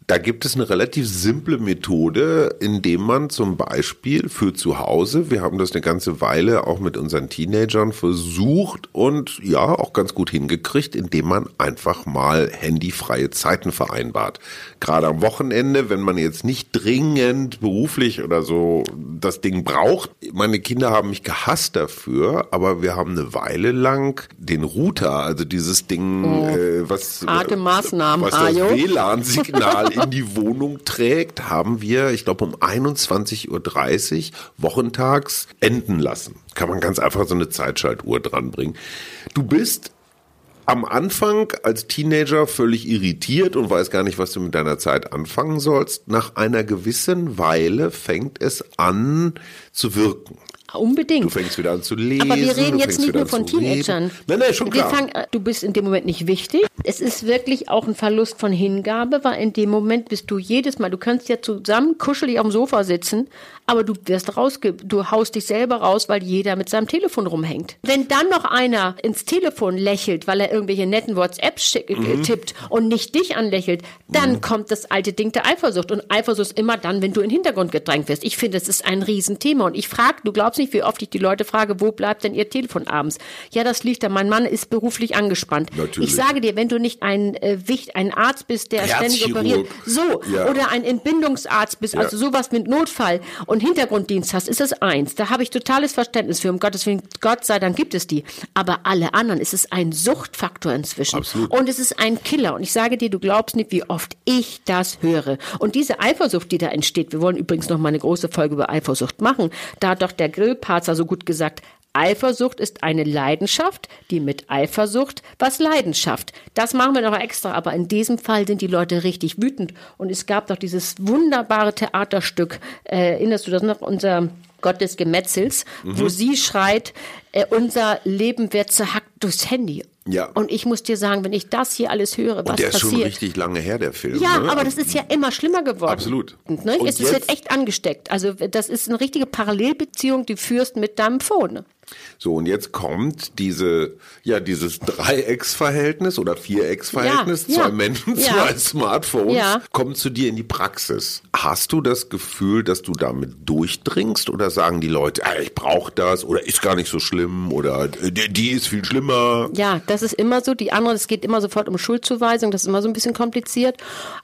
Da 0.07 0.17
gibt 0.17 0.45
es 0.45 0.55
eine 0.55 0.69
relativ 0.69 1.07
simple 1.07 1.57
Methode, 1.57 2.55
indem 2.59 3.01
man 3.01 3.29
zum 3.29 3.55
Beispiel 3.55 4.29
für 4.29 4.53
zu 4.53 4.79
Hause, 4.79 5.29
wir 5.29 5.41
haben 5.41 5.57
das 5.57 5.71
eine 5.71 5.81
ganze 5.81 6.19
Weile 6.19 6.67
auch 6.67 6.79
mit 6.79 6.97
unseren 6.97 7.29
Teenagern 7.29 7.93
versucht 7.93 8.89
und 8.93 9.39
ja, 9.43 9.59
auch 9.59 9.93
ganz 9.93 10.13
gut 10.13 10.31
hingekriegt, 10.31 10.95
indem 10.95 11.27
man 11.27 11.49
einfach 11.57 12.05
mal 12.05 12.51
handyfreie 12.51 13.29
Zeiten 13.29 13.71
vereinbart. 13.71 14.39
Gerade 14.79 15.07
am 15.07 15.21
Wochenende, 15.21 15.89
wenn 15.89 16.01
man 16.01 16.17
jetzt 16.17 16.43
nicht 16.43 16.69
dringend 16.73 17.59
beruflich 17.61 18.23
oder 18.23 18.41
so 18.41 18.83
das 19.19 19.39
Ding 19.39 19.63
braucht. 19.63 20.11
Meine 20.33 20.59
Kinder 20.59 20.91
haben 20.91 21.09
mich 21.09 21.23
gehasst 21.23 21.75
dafür, 21.75 22.47
aber 22.51 22.81
wir 22.81 22.95
haben 22.95 23.11
eine 23.11 23.33
Weile 23.33 23.71
lang 23.71 24.27
den 24.37 24.63
Router, 24.63 25.11
also 25.11 25.45
dieses 25.45 25.87
Ding, 25.87 26.25
oh. 26.25 26.47
äh, 26.49 26.89
was, 26.89 27.23
Atemmaßnahmen, 27.25 28.25
was 28.25 28.31
das 28.31 28.55
WLAN-Signal 28.55 29.90
in 29.91 30.09
die 30.09 30.35
Wohnung 30.35 30.83
trägt, 30.85 31.49
haben 31.49 31.81
wir, 31.81 32.11
ich 32.11 32.25
glaube, 32.25 32.45
um 32.45 32.55
21.30 32.55 33.49
Uhr 33.49 34.37
wochentags 34.57 35.47
enden 35.59 35.99
lassen. 35.99 36.35
Kann 36.55 36.69
man 36.69 36.79
ganz 36.79 36.99
einfach 36.99 37.27
so 37.27 37.35
eine 37.35 37.49
Zeitschaltuhr 37.49 38.19
dranbringen. 38.19 38.75
Du 39.33 39.43
bist 39.43 39.91
am 40.65 40.85
Anfang 40.85 41.51
als 41.63 41.87
Teenager 41.87 42.47
völlig 42.47 42.87
irritiert 42.87 43.55
und 43.55 43.69
weiß 43.69 43.89
gar 43.89 44.03
nicht, 44.03 44.19
was 44.19 44.31
du 44.31 44.39
mit 44.39 44.55
deiner 44.55 44.77
Zeit 44.77 45.11
anfangen 45.11 45.59
sollst. 45.59 46.07
Nach 46.07 46.35
einer 46.35 46.63
gewissen 46.63 47.37
Weile 47.37 47.91
fängt 47.91 48.41
es 48.41 48.63
an 48.77 49.33
zu 49.71 49.95
wirken. 49.95 50.37
Unbedingt. 50.73 51.25
Du 51.25 51.29
fängst 51.29 51.57
wieder 51.57 51.71
an 51.71 51.83
zu 51.83 51.95
lesen. 51.95 52.31
Aber 52.31 52.39
wir 52.39 52.55
reden 52.55 52.79
jetzt 52.79 52.99
nicht 52.99 53.13
nur 53.13 53.25
von 53.25 53.45
Teenagern. 53.45 54.11
Nein, 54.27 54.39
nein, 54.39 54.53
schon 54.53 54.69
klar. 54.69 54.89
Fangen, 54.89 55.11
du 55.31 55.39
bist 55.39 55.63
in 55.63 55.73
dem 55.73 55.85
Moment 55.85 56.05
nicht 56.05 56.27
wichtig. 56.27 56.65
Es 56.83 57.01
ist 57.01 57.25
wirklich 57.25 57.69
auch 57.69 57.87
ein 57.87 57.95
Verlust 57.95 58.39
von 58.39 58.51
Hingabe, 58.51 59.23
weil 59.23 59.41
in 59.41 59.53
dem 59.53 59.69
Moment 59.69 60.09
bist 60.09 60.29
du 60.31 60.37
jedes 60.37 60.79
Mal, 60.79 60.89
du 60.89 60.97
kannst 60.97 61.29
ja 61.29 61.41
zusammen 61.41 61.97
kuschelig 61.97 62.39
am 62.39 62.51
Sofa 62.51 62.83
sitzen, 62.83 63.27
aber 63.65 63.83
du 63.83 63.93
wirst 64.05 64.35
rausge, 64.37 64.73
du 64.73 65.11
haust 65.11 65.35
dich 65.35 65.45
selber 65.45 65.77
raus, 65.77 66.09
weil 66.09 66.23
jeder 66.23 66.55
mit 66.55 66.69
seinem 66.69 66.87
Telefon 66.87 67.27
rumhängt. 67.27 67.77
Wenn 67.83 68.07
dann 68.07 68.29
noch 68.29 68.45
einer 68.45 68.95
ins 69.03 69.25
Telefon 69.25 69.77
lächelt, 69.77 70.27
weil 70.27 70.41
er 70.41 70.51
irgendwelche 70.51 70.85
netten 70.85 71.15
WhatsApps 71.15 71.75
äh, 71.75 71.95
mhm. 71.95 72.23
tippt 72.23 72.53
und 72.69 72.87
nicht 72.87 73.15
dich 73.15 73.35
anlächelt, 73.35 73.83
dann 74.07 74.33
mhm. 74.33 74.41
kommt 74.41 74.71
das 74.71 74.89
alte 74.89 75.13
Ding 75.13 75.31
der 75.31 75.45
Eifersucht. 75.45 75.91
Und 75.91 76.03
Eifersucht 76.09 76.51
ist 76.51 76.59
immer 76.59 76.77
dann, 76.77 77.01
wenn 77.01 77.13
du 77.13 77.21
in 77.21 77.29
den 77.29 77.35
Hintergrund 77.35 77.71
gedrängt 77.71 78.09
wirst. 78.09 78.23
Ich 78.23 78.37
finde, 78.37 78.57
es 78.57 78.67
ist 78.67 78.85
ein 78.85 79.03
Riesenthema. 79.03 79.65
Und 79.65 79.77
ich 79.77 79.87
frage, 79.87 80.17
du 80.23 80.31
glaubst 80.31 80.59
nicht, 80.61 80.73
wie 80.73 80.83
oft 80.83 81.01
ich 81.01 81.09
die 81.09 81.17
Leute 81.17 81.43
frage, 81.43 81.81
wo 81.81 81.91
bleibt 81.91 82.23
denn 82.23 82.33
ihr 82.33 82.49
Telefon 82.49 82.87
abends? 82.87 83.17
Ja, 83.51 83.63
das 83.63 83.83
liegt 83.83 84.03
da. 84.03 84.09
Mein 84.09 84.29
Mann 84.29 84.45
ist 84.45 84.69
beruflich 84.69 85.15
angespannt. 85.15 85.75
Natürlich. 85.75 86.09
Ich 86.09 86.15
sage 86.15 86.41
dir, 86.41 86.55
wenn 86.55 86.69
du 86.69 86.79
nicht 86.79 87.03
ein 87.03 87.35
äh, 87.35 87.57
Wicht, 87.67 87.95
ein 87.95 88.13
Arzt 88.13 88.47
bist, 88.47 88.71
der 88.71 88.87
ständig 88.87 89.25
operiert, 89.25 89.67
so, 89.85 90.21
ja. 90.33 90.49
oder 90.49 90.69
ein 90.69 90.83
Entbindungsarzt 90.83 91.79
bist, 91.79 91.95
ja. 91.95 92.01
also 92.01 92.17
sowas 92.17 92.51
mit 92.51 92.67
Notfall 92.67 93.21
und 93.45 93.61
Hintergrunddienst 93.61 94.33
hast, 94.33 94.47
ist 94.47 94.59
das 94.59 94.73
eins. 94.81 95.15
Da 95.15 95.29
habe 95.29 95.43
ich 95.43 95.49
totales 95.49 95.93
Verständnis 95.93 96.39
für. 96.39 96.51
Um 96.51 96.59
Gottes 96.59 96.85
Willen, 96.85 97.01
Gott 97.21 97.45
sei 97.45 97.59
Dank 97.59 97.75
gibt 97.75 97.93
es 97.93 98.07
die. 98.07 98.23
Aber 98.53 98.81
alle 98.83 99.13
anderen 99.13 99.39
ist 99.39 99.53
es 99.53 99.71
ein 99.71 99.91
Suchtfaktor 99.91 100.73
inzwischen. 100.73 101.17
Absolut. 101.17 101.51
Und 101.51 101.69
es 101.69 101.79
ist 101.79 101.99
ein 101.99 102.21
Killer. 102.23 102.55
Und 102.55 102.63
ich 102.63 102.71
sage 102.71 102.97
dir, 102.97 103.09
du 103.09 103.19
glaubst 103.19 103.55
nicht, 103.55 103.71
wie 103.71 103.83
oft 103.83 104.17
ich 104.25 104.61
das 104.65 105.01
höre. 105.01 105.37
Und 105.59 105.75
diese 105.75 105.99
Eifersucht, 105.99 106.51
die 106.51 106.57
da 106.57 106.67
entsteht, 106.67 107.13
wir 107.13 107.21
wollen 107.21 107.37
übrigens 107.37 107.69
noch 107.69 107.77
mal 107.77 107.89
eine 107.89 107.99
große 107.99 108.29
Folge 108.29 108.55
über 108.55 108.69
Eifersucht 108.69 109.21
machen. 109.21 109.49
Da 109.79 109.89
hat 109.89 110.01
doch 110.01 110.11
der 110.11 110.29
Grillparzer 110.51 110.95
so 110.95 111.05
gut 111.05 111.25
gesagt, 111.25 111.61
Eifersucht 111.93 112.61
ist 112.61 112.83
eine 112.83 113.03
Leidenschaft, 113.03 113.89
die 114.11 114.21
mit 114.21 114.49
Eifersucht 114.49 115.21
was 115.39 115.59
Leidenschaft. 115.59 116.31
Das 116.53 116.73
machen 116.73 116.95
wir 116.95 117.01
noch 117.01 117.17
extra, 117.17 117.51
aber 117.51 117.73
in 117.73 117.89
diesem 117.89 118.17
Fall 118.17 118.47
sind 118.47 118.61
die 118.61 118.67
Leute 118.67 119.03
richtig 119.03 119.41
wütend. 119.41 119.73
Und 119.97 120.09
es 120.09 120.25
gab 120.25 120.47
doch 120.47 120.55
dieses 120.55 120.95
wunderbare 120.99 121.75
Theaterstück, 121.75 122.59
äh, 122.85 123.13
erinnerst 123.13 123.47
du 123.47 123.51
das 123.51 123.61
noch, 123.61 123.81
unser 123.81 124.29
Gott 124.61 124.79
des 124.79 124.95
Gemetzels, 124.95 125.65
mhm. 125.83 125.99
wo 125.99 126.07
sie 126.07 126.37
schreit, 126.37 126.93
äh, 127.33 127.45
unser 127.49 127.99
Leben 128.05 128.53
wird 128.53 128.71
zerhackt 128.71 129.11
durchs 129.19 129.51
Handy. 129.51 129.83
Ja. 130.11 130.25
Und 130.33 130.51
ich 130.51 130.65
muss 130.65 130.83
dir 130.83 130.97
sagen, 130.97 131.23
wenn 131.23 131.33
ich 131.33 131.49
das 131.49 131.73
hier 131.73 131.89
alles 131.89 132.17
höre, 132.17 132.37
was 132.37 132.51
Und 132.51 132.59
der 132.59 132.65
passiert. 132.65 132.73
ist 132.73 132.79
schon 132.79 133.01
richtig 133.01 133.35
lange 133.35 133.59
her, 133.59 133.79
der 133.79 133.93
Film. 133.93 134.21
Ja, 134.21 134.39
ne? 134.39 134.51
aber 134.51 134.63
das 134.63 134.75
ist 134.75 134.93
ja 134.93 135.03
immer 135.09 135.31
schlimmer 135.31 135.63
geworden. 135.63 135.91
Absolut. 135.91 136.37
Ne? 136.47 136.77
Und 136.77 136.87
es 136.87 136.99
wird 136.99 137.29
echt 137.29 137.51
angesteckt. 137.51 138.11
Also 138.11 138.33
das 138.33 138.69
ist 138.69 138.89
eine 138.89 138.99
richtige 138.99 139.25
Parallelbeziehung, 139.25 140.25
die 140.25 140.35
führst 140.35 140.75
mit 140.75 140.99
deinem 140.99 141.19
Phone. 141.19 141.65
So, 142.17 142.35
und 142.35 142.45
jetzt 142.45 142.71
kommt 142.71 143.39
diese, 143.39 143.95
ja, 144.23 144.39
dieses 144.39 144.79
Dreiecksverhältnis 144.79 146.19
oder 146.19 146.35
Vierecksverhältnis, 146.35 147.45
ja, 147.47 147.55
zwei 147.55 147.63
ja, 147.63 147.69
Menschen, 147.69 148.15
ja. 148.17 148.31
zwei 148.31 148.57
Smartphones, 148.57 149.35
ja. 149.35 149.61
kommt 149.71 149.97
zu 149.97 150.09
dir 150.09 150.29
in 150.29 150.35
die 150.35 150.43
Praxis. 150.43 151.23
Hast 151.35 151.71
du 151.73 151.81
das 151.81 152.09
Gefühl, 152.09 152.63
dass 152.63 152.81
du 152.81 152.93
damit 152.93 153.49
durchdringst 153.49 154.29
oder 154.29 154.51
sagen 154.51 154.81
die 154.81 154.87
Leute, 154.87 155.25
ah, 155.25 155.39
ich 155.41 155.55
brauche 155.55 155.91
das 155.91 156.23
oder 156.23 156.45
ist 156.45 156.61
gar 156.61 156.75
nicht 156.75 156.89
so 156.89 156.99
schlimm 156.99 157.51
oder 157.51 157.87
die, 157.87 158.31
die, 158.31 158.51
ist 158.51 158.67
viel 158.67 158.85
schlimmer? 158.85 159.49
Ja, 159.53 159.81
das 159.87 160.00
ist 160.01 160.13
immer 160.13 160.41
so. 160.41 160.53
Die 160.53 160.71
anderen, 160.71 160.95
es 160.95 161.07
geht 161.07 161.25
immer 161.25 161.41
sofort 161.41 161.69
um 161.69 161.77
Schuldzuweisung, 161.77 162.51
das 162.51 162.63
ist 162.63 162.67
immer 162.67 162.81
so 162.81 162.87
ein 162.87 162.93
bisschen 162.93 163.13
kompliziert. 163.13 163.77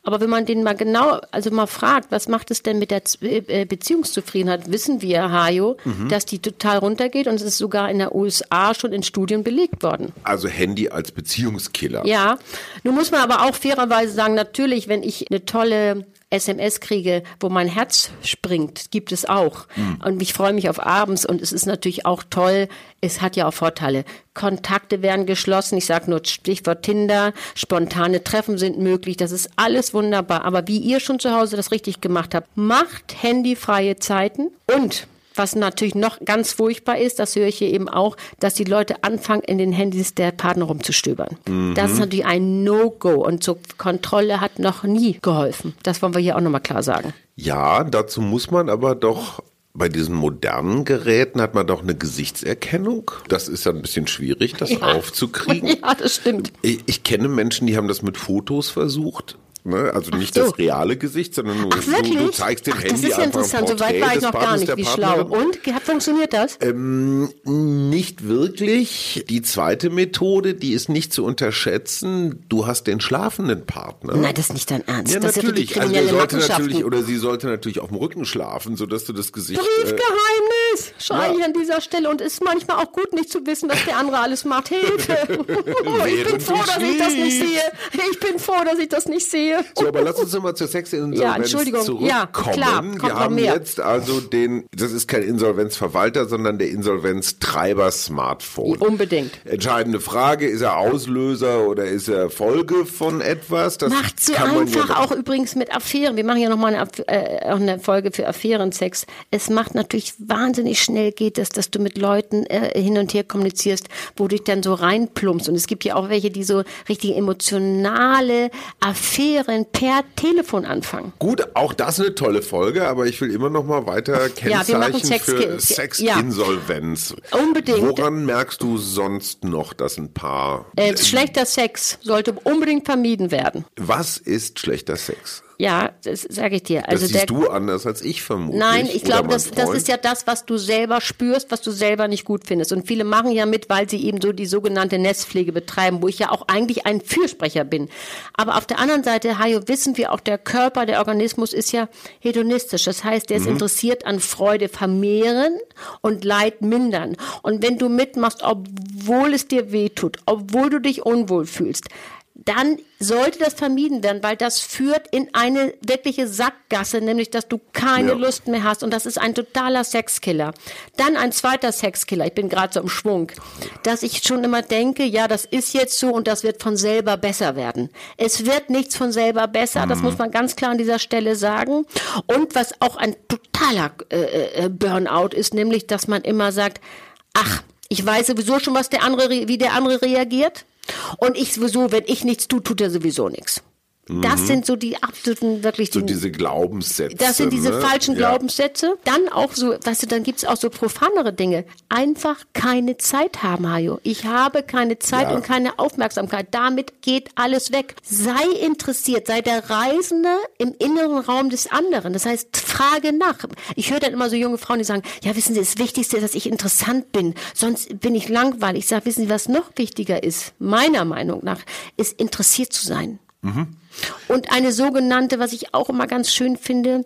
Aber 0.03 0.19
wenn 0.21 0.29
man 0.29 0.45
den 0.45 0.63
mal 0.63 0.75
genau, 0.75 1.19
also 1.31 1.51
mal 1.51 1.67
fragt, 1.67 2.11
was 2.11 2.27
macht 2.27 2.51
es 2.51 2.63
denn 2.63 2.79
mit 2.79 2.91
der 2.91 3.01
äh, 3.21 3.65
Beziehungszufriedenheit, 3.65 4.71
wissen 4.71 5.01
wir, 5.01 5.31
Hajo, 5.31 5.77
mhm. 5.85 6.09
dass 6.09 6.25
die 6.25 6.39
total 6.39 6.77
runtergeht 6.79 7.27
und 7.27 7.35
es 7.35 7.41
ist 7.41 7.57
sogar 7.57 7.89
in 7.89 7.99
der 7.99 8.15
USA 8.15 8.73
schon 8.73 8.93
in 8.93 9.03
Studien 9.03 9.43
belegt 9.43 9.83
worden. 9.83 10.13
Also 10.23 10.47
Handy 10.47 10.89
als 10.89 11.11
Beziehungskiller. 11.11 12.05
Ja. 12.05 12.37
Nun 12.83 12.95
muss 12.95 13.11
man 13.11 13.21
aber 13.21 13.43
auch 13.43 13.55
fairerweise 13.55 14.13
sagen, 14.13 14.35
natürlich, 14.35 14.87
wenn 14.87 15.03
ich 15.03 15.29
eine 15.29 15.45
tolle 15.45 16.05
SMS 16.29 16.81
kriege, 16.81 17.23
wo 17.39 17.47
mein 17.47 17.69
Herz 17.69 18.11
springt, 18.21 18.91
gibt 18.91 19.11
es 19.13 19.25
auch. 19.25 19.65
Mhm. 19.75 20.01
Und 20.03 20.21
ich 20.21 20.33
freue 20.33 20.51
mich 20.51 20.69
auf 20.69 20.85
abends 20.85 21.25
und 21.25 21.41
es 21.41 21.53
ist 21.53 21.65
natürlich 21.65 22.05
auch 22.05 22.23
toll. 22.29 22.67
Es 22.99 23.21
hat 23.21 23.37
ja 23.37 23.47
auch 23.47 23.53
Vorteile. 23.53 24.03
Kontakte 24.33 25.01
werden 25.01 25.25
geschlossen. 25.25 25.77
Ich 25.77 25.85
sage 25.85 26.09
nur 26.09 26.21
Stichwort 26.25 26.83
Tinder. 26.83 27.33
Spontane 27.55 28.23
Treffen 28.23 28.57
sind 28.57 28.77
möglich. 28.77 29.15
Das 29.15 29.31
ist 29.31 29.49
alles 29.55 29.93
wunderbar. 29.93 30.43
Aber 30.43 30.67
wie 30.67 30.79
ihr 30.79 30.99
schon 30.99 31.19
zu 31.19 31.31
Hause 31.31 31.55
das 31.55 31.71
richtig 31.71 32.01
gemacht 32.01 32.35
habt, 32.35 32.55
macht 32.55 33.21
handyfreie 33.21 33.95
Zeiten 33.95 34.49
und 34.73 35.07
was 35.37 35.55
natürlich 35.55 35.95
noch 35.95 36.19
ganz 36.23 36.51
furchtbar 36.51 36.97
ist, 36.97 37.19
das 37.19 37.35
höre 37.35 37.47
ich 37.47 37.57
hier 37.57 37.69
eben 37.69 37.89
auch, 37.89 38.17
dass 38.39 38.53
die 38.53 38.63
Leute 38.63 39.03
anfangen, 39.03 39.43
in 39.43 39.57
den 39.57 39.71
Handys 39.71 40.13
der 40.13 40.31
Partner 40.31 40.65
rumzustöbern. 40.65 41.37
Mhm. 41.47 41.73
Das 41.75 41.91
ist 41.91 41.99
natürlich 41.99 42.25
ein 42.25 42.63
No-Go 42.63 43.25
und 43.25 43.43
zur 43.43 43.57
Kontrolle 43.77 44.41
hat 44.41 44.59
noch 44.59 44.83
nie 44.83 45.19
geholfen. 45.21 45.75
Das 45.83 46.01
wollen 46.01 46.13
wir 46.13 46.21
hier 46.21 46.35
auch 46.35 46.41
nochmal 46.41 46.61
klar 46.61 46.83
sagen. 46.83 47.13
Ja, 47.35 47.83
dazu 47.83 48.21
muss 48.21 48.51
man 48.51 48.69
aber 48.69 48.95
doch 48.95 49.41
bei 49.77 49.89
diesen 49.89 50.15
modernen 50.15 50.85
Geräten 50.85 51.39
hat 51.39 51.53
man 51.53 51.67
doch 51.67 51.83
eine 51.83 51.93
Gesichtserkennung. 51.93 53.11
Das 53.27 53.47
ist 53.47 53.65
ja 53.65 53.71
ein 53.71 53.83
bisschen 53.83 54.07
schwierig, 54.07 54.55
das 54.55 54.71
ja. 54.71 54.79
aufzukriegen. 54.79 55.69
Ja, 55.69 55.93
das 55.93 56.15
stimmt. 56.15 56.51
Ich, 56.63 56.79
ich 56.87 57.03
kenne 57.03 57.27
Menschen, 57.27 57.67
die 57.67 57.77
haben 57.77 57.87
das 57.87 58.01
mit 58.01 58.17
Fotos 58.17 58.71
versucht. 58.71 59.37
Ne? 59.67 59.91
Also 59.93 60.11
nicht 60.11 60.33
so. 60.33 60.45
das 60.45 60.57
reale 60.57 60.97
Gesicht, 60.97 61.35
sondern 61.35 61.61
nur 61.61 61.69
Ach, 61.73 62.01
du, 62.01 62.15
du, 62.15 62.29
zeigst 62.29 62.67
dem 62.67 62.73
Ach, 62.77 62.83
Handy 62.83 63.01
Das 63.01 63.11
ist 63.11 63.17
ja 63.17 63.23
interessant, 63.23 63.67
so 63.67 63.79
weit 63.79 64.01
war 64.01 64.15
ich 64.15 64.21
noch 64.21 64.31
gar 64.31 64.57
nicht, 64.57 64.77
wie 64.77 64.85
schlau. 64.85 65.25
Und, 65.25 65.59
funktioniert 65.83 66.33
das? 66.33 66.57
Ähm, 66.61 67.29
nicht 67.43 68.27
wirklich. 68.27 69.25
Die 69.29 69.41
zweite 69.41 69.89
Methode, 69.89 70.53
die 70.53 70.71
ist 70.71 70.87
nicht 70.87 71.11
zu 71.11 71.25
unterschätzen, 71.25 72.45
du 72.47 72.65
hast 72.65 72.87
den 72.87 73.01
schlafenden 73.01 73.65
Partner. 73.65 74.15
Nein, 74.15 74.33
das 74.35 74.47
ist 74.47 74.53
nicht 74.53 74.71
dein 74.71 74.87
Ernst. 74.87 75.13
Ja, 75.13 75.19
das 75.19 75.35
natürlich. 75.35 75.75
Ja 75.75 75.81
also 75.81 76.07
sollte 76.07 76.37
natürlich, 76.37 76.85
oder 76.85 77.03
sie 77.03 77.17
sollte 77.17 77.47
natürlich 77.47 77.79
auf 77.79 77.89
dem 77.89 77.97
Rücken 77.97 78.25
schlafen, 78.25 78.77
sodass 78.77 79.03
du 79.03 79.13
das 79.13 79.33
Gesicht... 79.33 79.59
Briefgeheimnis! 79.59 80.91
Äh, 80.97 81.01
Schrei 81.01 81.27
ja. 81.27 81.33
ich 81.37 81.43
an 81.43 81.53
dieser 81.53 81.81
Stelle. 81.81 82.09
Und 82.09 82.21
ist 82.21 82.43
manchmal 82.43 82.77
auch 82.77 82.91
gut, 82.91 83.13
nicht 83.13 83.29
zu 83.29 83.45
wissen, 83.45 83.67
dass 83.69 83.83
der 83.85 83.97
andere 83.97 84.19
alles 84.19 84.45
macht. 84.45 84.69
Hilfe! 84.69 85.17
ich 86.07 86.23
bin 86.25 86.39
froh, 86.39 86.63
dass 86.65 86.81
ich 86.81 86.97
das 86.97 87.13
nicht 87.13 87.39
sehe. 87.39 87.61
Ich 88.11 88.19
bin 88.19 88.39
froh, 88.39 88.63
dass 88.63 88.79
ich 88.79 88.89
das 88.89 89.05
nicht 89.07 89.29
sehe. 89.29 89.56
So, 89.75 89.87
aber 89.87 90.01
lass 90.01 90.19
uns 90.19 90.33
nochmal 90.33 90.55
zur 90.55 90.67
Sexinsolvenz 90.67 91.21
ja, 91.21 91.35
Entschuldigung. 91.35 91.81
zurückkommen. 91.81 92.09
Ja, 92.09 92.25
klar, 92.25 92.83
Wir 92.83 93.15
haben 93.15 93.37
jetzt 93.37 93.79
also 93.79 94.21
den, 94.21 94.65
das 94.75 94.91
ist 94.91 95.07
kein 95.07 95.23
Insolvenzverwalter, 95.23 96.25
sondern 96.25 96.57
der 96.57 96.69
Insolvenztreiber 96.69 97.91
Smartphone. 97.91 98.77
Unbedingt. 98.77 99.31
Entscheidende 99.45 99.99
Frage, 99.99 100.47
ist 100.47 100.61
er 100.61 100.77
Auslöser 100.77 101.67
oder 101.67 101.85
ist 101.85 102.07
er 102.07 102.29
Folge 102.29 102.85
von 102.85 103.21
etwas? 103.21 103.77
Das 103.77 103.91
Macht 103.91 104.19
so 104.19 104.33
einfach 104.33 104.89
ja 104.89 104.97
auch 104.99 105.11
übrigens 105.11 105.55
mit 105.55 105.73
Affären. 105.73 106.15
Wir 106.15 106.23
machen 106.23 106.41
ja 106.41 106.49
nochmal 106.49 106.75
eine, 106.75 106.87
äh, 107.07 107.45
eine 107.45 107.79
Folge 107.79 108.11
für 108.11 108.27
Affärensex. 108.27 109.05
Es 109.31 109.49
macht 109.49 109.75
natürlich 109.75 110.13
wahnsinnig 110.19 110.81
schnell 110.81 111.11
geht 111.11 111.37
es, 111.37 111.49
dass 111.49 111.71
du 111.71 111.79
mit 111.79 111.97
Leuten 111.97 112.45
äh, 112.45 112.79
hin 112.79 112.97
und 112.97 113.13
her 113.13 113.23
kommunizierst, 113.23 113.87
wo 114.15 114.27
du 114.27 114.35
dich 114.35 114.43
dann 114.43 114.63
so 114.63 114.73
reinplumpst. 114.73 115.49
Und 115.49 115.55
es 115.55 115.67
gibt 115.67 115.83
ja 115.83 115.95
auch 115.95 116.09
welche, 116.09 116.31
die 116.31 116.43
so 116.43 116.63
richtig 116.89 117.15
emotionale 117.15 118.49
Affären 118.79 119.46
Hörerin 119.47 119.65
per 119.71 120.03
Telefon 120.15 120.65
anfangen. 120.65 121.13
Gut, 121.19 121.55
auch 121.55 121.73
das 121.73 121.99
eine 121.99 122.13
tolle 122.15 122.41
Folge, 122.41 122.87
aber 122.87 123.05
ich 123.05 123.19
will 123.21 123.31
immer 123.31 123.49
noch 123.49 123.63
mal 123.63 123.87
weiter 123.87 124.29
Kennzeichen 124.29 125.09
ja, 125.09 125.19
für 125.19 125.59
Sexinsolvenz. 125.59 127.15
Ja, 127.31 127.39
unbedingt. 127.39 127.81
Woran 127.81 128.25
merkst 128.25 128.61
du 128.61 128.77
sonst 128.77 129.43
noch, 129.43 129.73
dass 129.73 129.97
ein 129.97 130.13
Paar... 130.13 130.65
Äh, 130.75 130.97
schlechter 130.97 131.45
Sex 131.45 131.97
sollte 132.01 132.33
unbedingt 132.43 132.85
vermieden 132.85 133.31
werden. 133.31 133.65
Was 133.77 134.17
ist 134.17 134.59
schlechter 134.59 134.97
Sex? 134.97 135.43
Ja, 135.59 135.91
das 136.03 136.21
sage 136.21 136.57
ich 136.57 136.63
dir. 136.63 136.87
Also 136.87 137.01
das 137.01 137.09
siehst 137.09 137.15
der, 137.15 137.25
du 137.25 137.47
anders 137.49 137.87
als 137.87 138.03
ich 138.03 138.21
vermute. 138.21 138.57
Nein, 138.57 138.87
ich 138.93 139.03
glaube, 139.03 139.29
das, 139.29 139.49
das 139.49 139.71
ist 139.71 139.87
ja 139.87 139.97
das, 139.97 140.27
was 140.27 140.45
du 140.45 140.57
selber 140.57 141.01
spürst, 141.01 141.49
was 141.49 141.61
du 141.61 141.71
selber 141.71 142.07
nicht 142.07 142.25
gut 142.25 142.45
findest. 142.45 142.71
Und 142.73 142.85
viele 142.85 143.03
machen 143.03 143.31
ja 143.31 143.47
mit, 143.47 143.67
weil 143.67 143.89
sie 143.89 144.05
eben 144.05 144.21
so 144.21 144.33
die 144.33 144.45
sogenannte 144.45 144.99
Nestpflege 144.99 145.51
betreiben, 145.51 146.03
wo 146.03 146.07
ich 146.07 146.19
ja 146.19 146.31
auch 146.31 146.47
eigentlich 146.47 146.85
ein 146.85 147.01
Fürsprecher 147.01 147.63
bin. 147.63 147.89
Aber 148.33 148.57
auf 148.57 148.67
der 148.67 148.77
anderen 148.77 149.03
Seite, 149.03 149.39
Hajo, 149.39 149.67
wissen 149.67 149.97
wir 149.97 150.13
auch, 150.13 150.19
der 150.19 150.37
Körper, 150.37 150.85
der 150.85 150.99
Organismus 150.99 151.53
ist 151.53 151.71
ja 151.71 151.89
hedonistisch. 152.19 152.83
Das 152.83 153.03
heißt, 153.03 153.31
der 153.31 153.37
ist 153.37 153.45
mhm. 153.45 153.53
interessiert 153.53 154.05
an 154.05 154.19
Freude 154.19 154.69
vermehren 154.69 155.57
und 156.01 156.23
Leid 156.23 156.61
mindern. 156.61 157.17
Und 157.41 157.63
wenn 157.63 157.79
du 157.79 157.89
mitmachst, 157.89 158.43
obwohl 158.43 159.33
es 159.33 159.47
dir 159.47 159.71
wehtut, 159.71 160.17
obwohl 160.27 160.69
du 160.69 160.79
dich 160.79 161.03
unwohl 161.03 161.47
fühlst, 161.47 161.85
dann 162.47 162.77
sollte 162.99 163.39
das 163.39 163.53
vermieden 163.53 164.03
werden, 164.03 164.23
weil 164.23 164.37
das 164.37 164.59
führt 164.59 165.07
in 165.11 165.29
eine 165.33 165.73
wirkliche 165.85 166.27
Sackgasse, 166.27 167.01
nämlich 167.01 167.29
dass 167.29 167.47
du 167.47 167.59
keine 167.73 168.11
ja. 168.11 168.15
Lust 168.15 168.47
mehr 168.47 168.63
hast 168.63 168.83
und 168.83 168.91
das 168.91 169.05
ist 169.05 169.19
ein 169.19 169.35
totaler 169.35 169.83
Sexkiller. 169.83 170.53
Dann 170.95 171.17
ein 171.17 171.33
zweiter 171.33 171.73
Sexkiller, 171.73 172.25
ich 172.25 172.33
bin 172.33 172.47
gerade 172.47 172.73
so 172.73 172.79
im 172.79 172.87
Schwung, 172.87 173.31
dass 173.83 174.01
ich 174.01 174.23
schon 174.23 174.43
immer 174.45 174.61
denke, 174.61 175.03
ja, 175.03 175.27
das 175.27 175.43
ist 175.43 175.73
jetzt 175.73 175.99
so 175.99 176.07
und 176.09 176.25
das 176.27 176.43
wird 176.43 176.63
von 176.63 176.77
selber 176.77 177.17
besser 177.17 177.57
werden. 177.57 177.89
Es 178.15 178.45
wird 178.45 178.69
nichts 178.69 178.95
von 178.95 179.11
selber 179.11 179.47
besser, 179.47 179.85
mhm. 179.85 179.89
das 179.89 180.01
muss 180.01 180.17
man 180.17 180.31
ganz 180.31 180.55
klar 180.55 180.71
an 180.71 180.77
dieser 180.77 180.99
Stelle 180.99 181.35
sagen. 181.35 181.85
Und 182.27 182.55
was 182.55 182.81
auch 182.81 182.95
ein 182.95 183.15
totaler 183.27 183.91
äh, 184.09 184.65
äh, 184.65 184.69
Burnout 184.69 185.35
ist, 185.35 185.53
nämlich, 185.53 185.85
dass 185.85 186.07
man 186.07 186.21
immer 186.21 186.53
sagt, 186.53 186.81
ach, 187.33 187.61
ich 187.89 188.05
weiß 188.05 188.27
sowieso 188.27 188.59
schon, 188.59 188.73
was 188.73 188.89
der 188.89 189.03
andere, 189.03 189.29
wie 189.29 189.57
der 189.57 189.73
andere 189.73 190.01
reagiert. 190.01 190.65
Und 191.17 191.37
ich 191.37 191.53
sowieso, 191.53 191.91
wenn 191.91 192.03
ich 192.07 192.23
nichts 192.23 192.47
tue, 192.47 192.63
tut 192.63 192.81
er 192.81 192.89
sowieso 192.91 193.29
nichts. 193.29 193.61
Das 194.07 194.41
mhm. 194.41 194.45
sind 194.45 194.65
so 194.65 194.75
die 194.75 195.01
absoluten, 195.03 195.63
wirklich 195.63 195.91
So 195.91 195.99
diese 196.01 196.31
Glaubenssätze. 196.31 197.15
Das 197.17 197.37
sind 197.37 197.51
diese 197.51 197.71
ne? 197.71 197.81
falschen 197.81 198.15
ja. 198.15 198.29
Glaubenssätze. 198.29 198.97
Dann 199.03 199.27
auch 199.29 199.53
so, 199.53 199.75
weißt 199.83 200.03
du, 200.03 200.07
dann 200.07 200.23
gibt's 200.23 200.45
auch 200.45 200.55
so 200.55 200.69
profanere 200.69 201.33
Dinge. 201.33 201.65
Einfach 201.89 202.37
keine 202.53 202.97
Zeit 202.97 203.43
haben, 203.43 203.69
Hajo. 203.69 203.99
Ich 204.03 204.25
habe 204.25 204.63
keine 204.63 204.99
Zeit 204.99 205.29
ja. 205.29 205.35
und 205.35 205.43
keine 205.43 205.77
Aufmerksamkeit. 205.77 206.47
Damit 206.51 207.01
geht 207.01 207.29
alles 207.35 207.71
weg. 207.71 207.95
Sei 208.01 208.45
interessiert, 208.65 209.27
sei 209.27 209.41
der 209.41 209.69
Reisende 209.69 210.35
im 210.57 210.73
inneren 210.79 211.19
Raum 211.19 211.49
des 211.49 211.69
anderen. 211.69 212.13
Das 212.13 212.25
heißt, 212.25 212.55
frage 212.55 213.11
nach. 213.11 213.37
Ich 213.75 213.91
höre 213.91 213.99
dann 213.99 214.13
immer 214.13 214.29
so 214.29 214.35
junge 214.37 214.57
Frauen, 214.57 214.79
die 214.79 214.85
sagen, 214.85 215.03
ja, 215.21 215.35
wissen 215.35 215.53
Sie, 215.53 215.59
das 215.59 215.77
Wichtigste 215.77 216.17
ist, 216.17 216.23
dass 216.23 216.35
ich 216.35 216.49
interessant 216.49 217.11
bin. 217.11 217.33
Sonst 217.53 217.99
bin 217.99 218.15
ich 218.15 218.29
langweilig. 218.29 218.83
Ich 218.83 218.87
sage, 218.87 219.05
wissen 219.05 219.25
Sie, 219.25 219.29
was 219.29 219.49
noch 219.49 219.71
wichtiger 219.75 220.23
ist? 220.23 220.53
Meiner 220.59 221.03
Meinung 221.03 221.41
nach, 221.43 221.59
ist 221.97 222.19
interessiert 222.19 222.71
zu 222.71 222.85
sein. 222.85 223.19
Mhm. 223.47 223.77
Und 224.27 224.51
eine 224.51 224.71
sogenannte, 224.71 225.39
was 225.39 225.53
ich 225.53 225.73
auch 225.73 225.89
immer 225.89 226.07
ganz 226.07 226.33
schön 226.33 226.57
finde, 226.57 227.05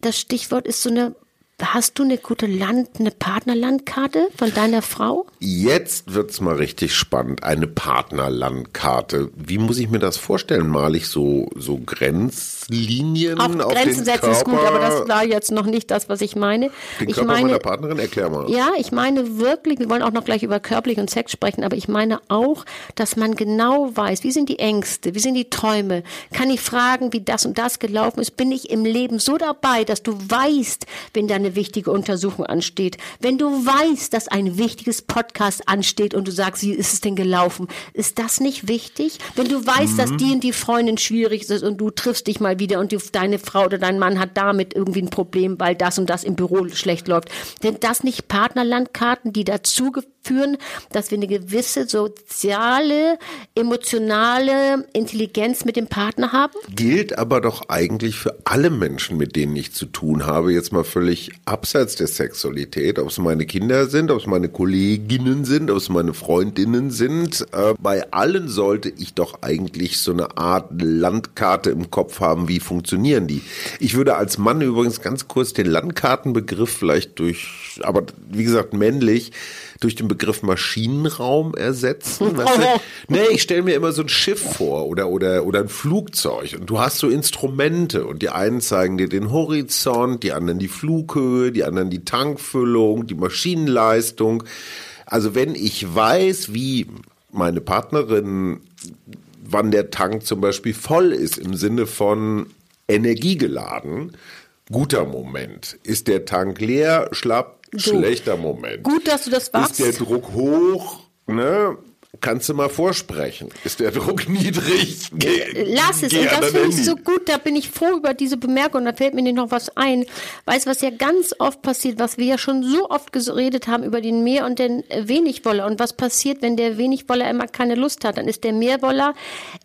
das 0.00 0.18
Stichwort 0.18 0.66
ist 0.66 0.82
so 0.82 0.90
eine 0.90 1.16
Hast 1.60 1.98
du 1.98 2.04
eine 2.04 2.18
gute 2.18 2.46
Land, 2.46 2.88
eine 3.00 3.10
Partnerlandkarte 3.10 4.28
von 4.36 4.54
deiner 4.54 4.80
Frau? 4.80 5.26
Jetzt 5.40 6.14
wird's 6.14 6.40
mal 6.40 6.54
richtig 6.54 6.94
spannend. 6.94 7.42
Eine 7.42 7.66
Partnerlandkarte. 7.66 9.30
Wie 9.34 9.58
muss 9.58 9.78
ich 9.78 9.90
mir 9.90 9.98
das 9.98 10.16
vorstellen? 10.16 10.68
Mal 10.68 10.94
ich 10.94 11.08
so, 11.08 11.50
so 11.56 11.80
Grenzlinien 11.84 13.40
Auch 13.40 13.46
auf 13.46 13.74
Grenzen 13.74 13.96
den 13.96 14.04
setzen 14.04 14.20
Körper? 14.20 14.30
ist 14.30 14.44
gut, 14.44 14.60
aber 14.60 14.78
das 14.78 15.08
war 15.08 15.24
jetzt 15.24 15.50
noch 15.50 15.66
nicht 15.66 15.90
das, 15.90 16.08
was 16.08 16.20
ich 16.20 16.36
meine. 16.36 16.70
Den 17.00 17.08
ich 17.08 17.16
Körper 17.16 17.32
meine, 17.32 17.46
meiner 17.46 17.58
Partnerin? 17.58 17.98
Erklär 17.98 18.30
mal. 18.30 18.48
Ja, 18.48 18.70
ich 18.78 18.92
meine 18.92 19.38
wirklich, 19.40 19.80
wir 19.80 19.90
wollen 19.90 20.02
auch 20.02 20.12
noch 20.12 20.24
gleich 20.24 20.44
über 20.44 20.60
körperlich 20.60 20.98
und 20.98 21.10
Sex 21.10 21.32
sprechen, 21.32 21.64
aber 21.64 21.76
ich 21.76 21.88
meine 21.88 22.20
auch, 22.28 22.64
dass 22.94 23.16
man 23.16 23.34
genau 23.34 23.90
weiß, 23.96 24.22
wie 24.22 24.30
sind 24.30 24.48
die 24.48 24.60
Ängste, 24.60 25.16
wie 25.16 25.20
sind 25.20 25.34
die 25.34 25.50
Träume? 25.50 26.04
Kann 26.32 26.50
ich 26.50 26.60
fragen, 26.60 27.12
wie 27.12 27.20
das 27.20 27.44
und 27.44 27.58
das 27.58 27.80
gelaufen 27.80 28.20
ist? 28.20 28.36
Bin 28.36 28.52
ich 28.52 28.70
im 28.70 28.84
Leben 28.84 29.18
so 29.18 29.38
dabei, 29.38 29.82
dass 29.82 30.04
du 30.04 30.12
weißt, 30.12 30.86
wenn 31.14 31.26
deine 31.26 31.47
eine 31.48 31.56
wichtige 31.56 31.90
Untersuchung 31.90 32.46
ansteht, 32.46 32.98
wenn 33.20 33.38
du 33.38 33.46
weißt, 33.46 34.12
dass 34.12 34.28
ein 34.28 34.58
wichtiges 34.58 35.02
Podcast 35.02 35.68
ansteht 35.68 36.14
und 36.14 36.28
du 36.28 36.32
sagst, 36.32 36.62
wie 36.62 36.72
ist 36.72 36.92
es 36.92 37.00
denn 37.00 37.16
gelaufen, 37.16 37.68
ist 37.94 38.18
das 38.18 38.40
nicht 38.40 38.68
wichtig? 38.68 39.18
Wenn 39.34 39.48
du 39.48 39.66
weißt, 39.66 39.94
mhm. 39.94 39.96
dass 39.96 40.16
die 40.16 40.32
und 40.32 40.44
die 40.44 40.52
Freundin 40.52 40.98
schwierig 40.98 41.48
ist 41.48 41.62
und 41.62 41.78
du 41.78 41.90
triffst 41.90 42.26
dich 42.26 42.40
mal 42.40 42.58
wieder 42.58 42.80
und 42.80 42.92
die, 42.92 42.98
deine 43.12 43.38
Frau 43.38 43.64
oder 43.64 43.78
dein 43.78 43.98
Mann 43.98 44.18
hat 44.18 44.36
damit 44.36 44.74
irgendwie 44.74 45.02
ein 45.02 45.10
Problem, 45.10 45.58
weil 45.58 45.74
das 45.74 45.98
und 45.98 46.10
das 46.10 46.24
im 46.24 46.34
Büro 46.34 46.68
schlecht 46.68 47.08
läuft, 47.08 47.30
sind 47.62 47.84
das 47.84 48.04
nicht 48.04 48.28
Partnerlandkarten, 48.28 49.32
die 49.32 49.44
dazu 49.44 49.92
führen, 50.28 50.58
dass 50.92 51.10
wir 51.10 51.18
eine 51.18 51.26
gewisse 51.26 51.88
soziale, 51.88 53.18
emotionale 53.54 54.86
Intelligenz 54.92 55.64
mit 55.64 55.76
dem 55.76 55.86
Partner 55.86 56.32
haben? 56.32 56.52
Gilt 56.74 57.18
aber 57.18 57.40
doch 57.40 57.68
eigentlich 57.68 58.16
für 58.16 58.36
alle 58.44 58.70
Menschen, 58.70 59.16
mit 59.16 59.36
denen 59.36 59.56
ich 59.56 59.72
zu 59.72 59.86
tun 59.86 60.26
habe, 60.26 60.52
jetzt 60.52 60.72
mal 60.72 60.84
völlig 60.84 61.30
abseits 61.46 61.96
der 61.96 62.08
Sexualität, 62.08 62.98
ob 62.98 63.08
es 63.08 63.18
meine 63.18 63.46
Kinder 63.46 63.86
sind, 63.86 64.10
ob 64.10 64.18
es 64.18 64.26
meine 64.26 64.48
Kolleginnen 64.48 65.44
sind, 65.44 65.70
ob 65.70 65.78
es 65.78 65.88
meine 65.88 66.12
Freundinnen 66.12 66.90
sind. 66.90 67.46
Äh, 67.52 67.74
bei 67.80 68.10
allen 68.12 68.48
sollte 68.48 68.90
ich 68.90 69.14
doch 69.14 69.42
eigentlich 69.42 69.98
so 69.98 70.12
eine 70.12 70.36
Art 70.36 70.70
Landkarte 70.78 71.70
im 71.70 71.90
Kopf 71.90 72.20
haben, 72.20 72.48
wie 72.48 72.60
funktionieren 72.60 73.26
die. 73.26 73.42
Ich 73.80 73.94
würde 73.94 74.16
als 74.16 74.36
Mann 74.36 74.60
übrigens 74.60 75.00
ganz 75.00 75.28
kurz 75.28 75.52
den 75.54 75.66
Landkartenbegriff 75.66 76.70
vielleicht 76.70 77.18
durch, 77.18 77.80
aber 77.82 78.04
wie 78.28 78.44
gesagt 78.44 78.74
männlich, 78.74 79.32
durch 79.80 79.94
den 79.94 80.08
Begriff 80.08 80.17
Maschinenraum 80.42 81.54
ersetzen. 81.54 82.36
Weißt 82.36 82.58
du? 82.58 82.62
Nee, 83.10 83.24
ich 83.30 83.42
stelle 83.42 83.62
mir 83.62 83.74
immer 83.74 83.92
so 83.92 84.02
ein 84.02 84.08
Schiff 84.10 84.56
vor 84.56 84.86
oder, 84.86 85.08
oder, 85.08 85.46
oder 85.46 85.60
ein 85.60 85.68
Flugzeug 85.68 86.56
und 86.60 86.68
du 86.68 86.78
hast 86.78 86.98
so 86.98 87.08
Instrumente 87.08 88.04
und 88.04 88.20
die 88.20 88.28
einen 88.28 88.60
zeigen 88.60 88.98
dir 88.98 89.08
den 89.08 89.30
Horizont, 89.30 90.22
die 90.22 90.32
anderen 90.32 90.58
die 90.58 90.68
Flughöhe, 90.68 91.50
die 91.50 91.64
anderen 91.64 91.88
die 91.88 92.04
Tankfüllung, 92.04 93.06
die 93.06 93.14
Maschinenleistung. 93.14 94.44
Also 95.06 95.34
wenn 95.34 95.54
ich 95.54 95.94
weiß, 95.94 96.52
wie 96.52 96.86
meine 97.32 97.62
Partnerin, 97.62 98.60
wann 99.42 99.70
der 99.70 99.90
Tank 99.90 100.26
zum 100.26 100.40
Beispiel 100.40 100.74
voll 100.74 101.12
ist, 101.12 101.38
im 101.38 101.54
Sinne 101.54 101.86
von 101.86 102.46
energiegeladen, 102.88 104.12
guter 104.70 105.04
Moment. 105.04 105.78
Ist 105.82 106.08
der 106.08 106.24
Tank 106.24 106.60
leer, 106.60 107.08
schlapp, 107.12 107.57
schlechter 107.76 108.36
Moment. 108.36 108.82
Gut, 108.82 109.06
dass 109.08 109.24
du 109.24 109.30
das 109.30 109.52
machst. 109.52 109.80
Ist 109.80 110.00
der 110.00 110.06
Druck 110.06 110.32
hoch, 110.32 111.00
ne? 111.26 111.76
Kannst 112.22 112.48
du 112.48 112.54
mal 112.54 112.70
vorsprechen? 112.70 113.50
Ist 113.64 113.80
der 113.80 113.90
Druck 113.90 114.28
niedrig? 114.30 115.10
Geh, 115.12 115.64
Lass 115.66 116.02
es. 116.02 116.12
Und 116.14 116.24
das 116.24 116.50
finde 116.50 116.68
ich 116.68 116.84
so 116.84 116.96
gut. 116.96 117.28
Da 117.28 117.36
bin 117.36 117.54
ich 117.54 117.68
froh 117.68 117.98
über 117.98 118.14
diese 118.14 118.38
Bemerkung. 118.38 118.86
Da 118.86 118.94
fällt 118.94 119.14
mir 119.14 119.22
nicht 119.22 119.36
noch 119.36 119.50
was 119.50 119.76
ein. 119.76 120.06
Weißt 120.46 120.66
du, 120.66 120.70
was 120.70 120.80
ja 120.80 120.88
ganz 120.88 121.34
oft 121.38 121.60
passiert, 121.60 121.98
was 121.98 122.16
wir 122.16 122.24
ja 122.24 122.38
schon 122.38 122.64
so 122.64 122.88
oft 122.88 123.12
geredet 123.12 123.68
haben 123.68 123.84
über 123.84 124.00
den 124.00 124.24
Mehr- 124.24 124.46
und 124.46 124.58
den 124.58 124.84
Wenigwoller. 124.88 125.66
Und 125.66 125.78
was 125.78 125.92
passiert, 125.92 126.40
wenn 126.40 126.56
der 126.56 126.78
Wenigwoller 126.78 127.28
immer 127.28 127.46
keine 127.46 127.74
Lust 127.74 128.04
hat? 128.04 128.16
Dann 128.16 128.26
ist 128.26 128.42
der 128.42 128.54
Mehrwoller 128.54 129.14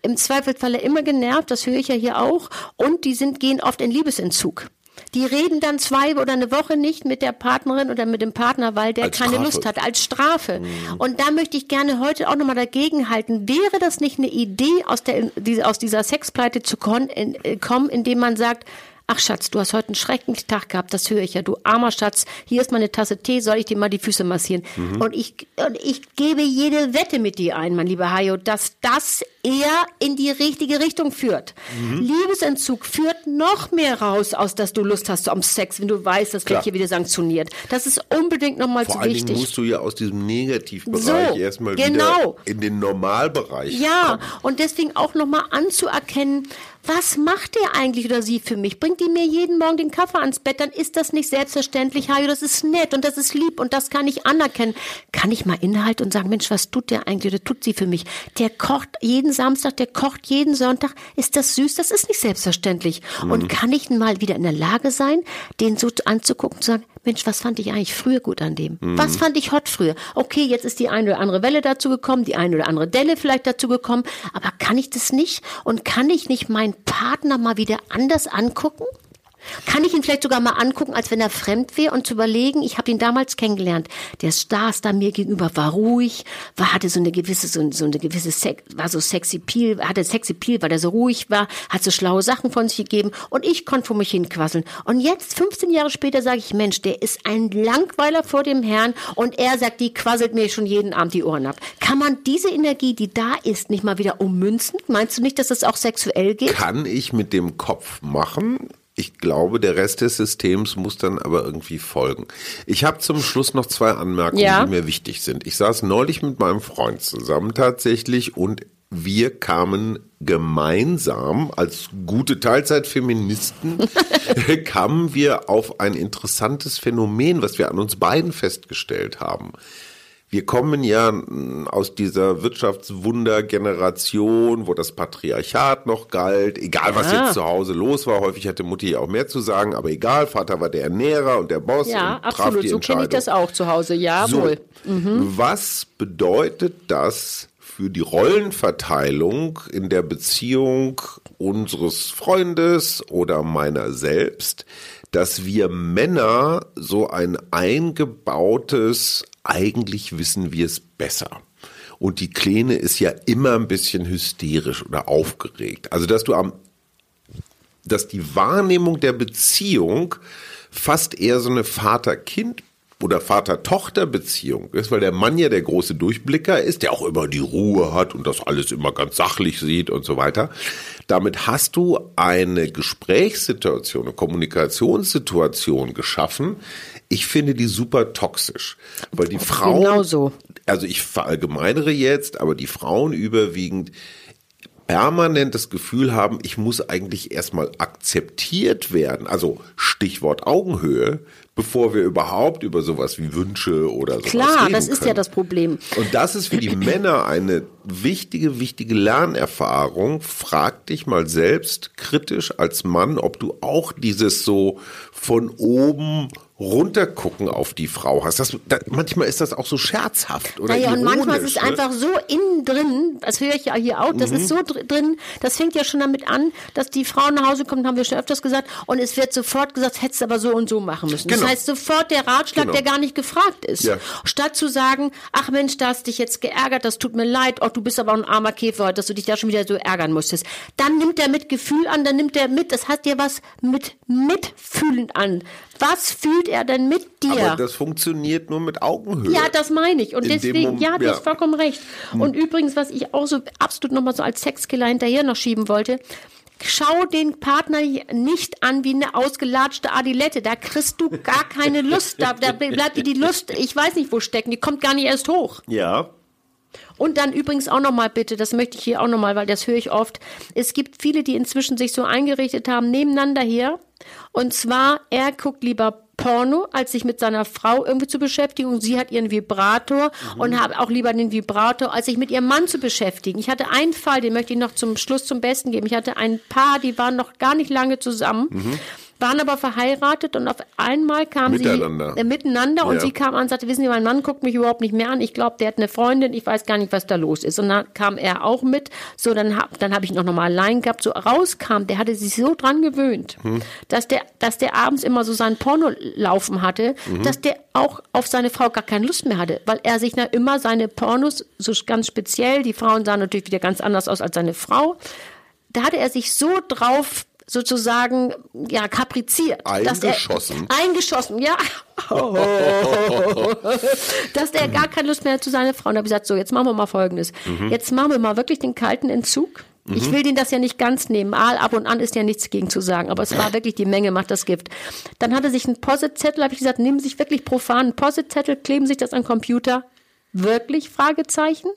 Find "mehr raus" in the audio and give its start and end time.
33.72-34.34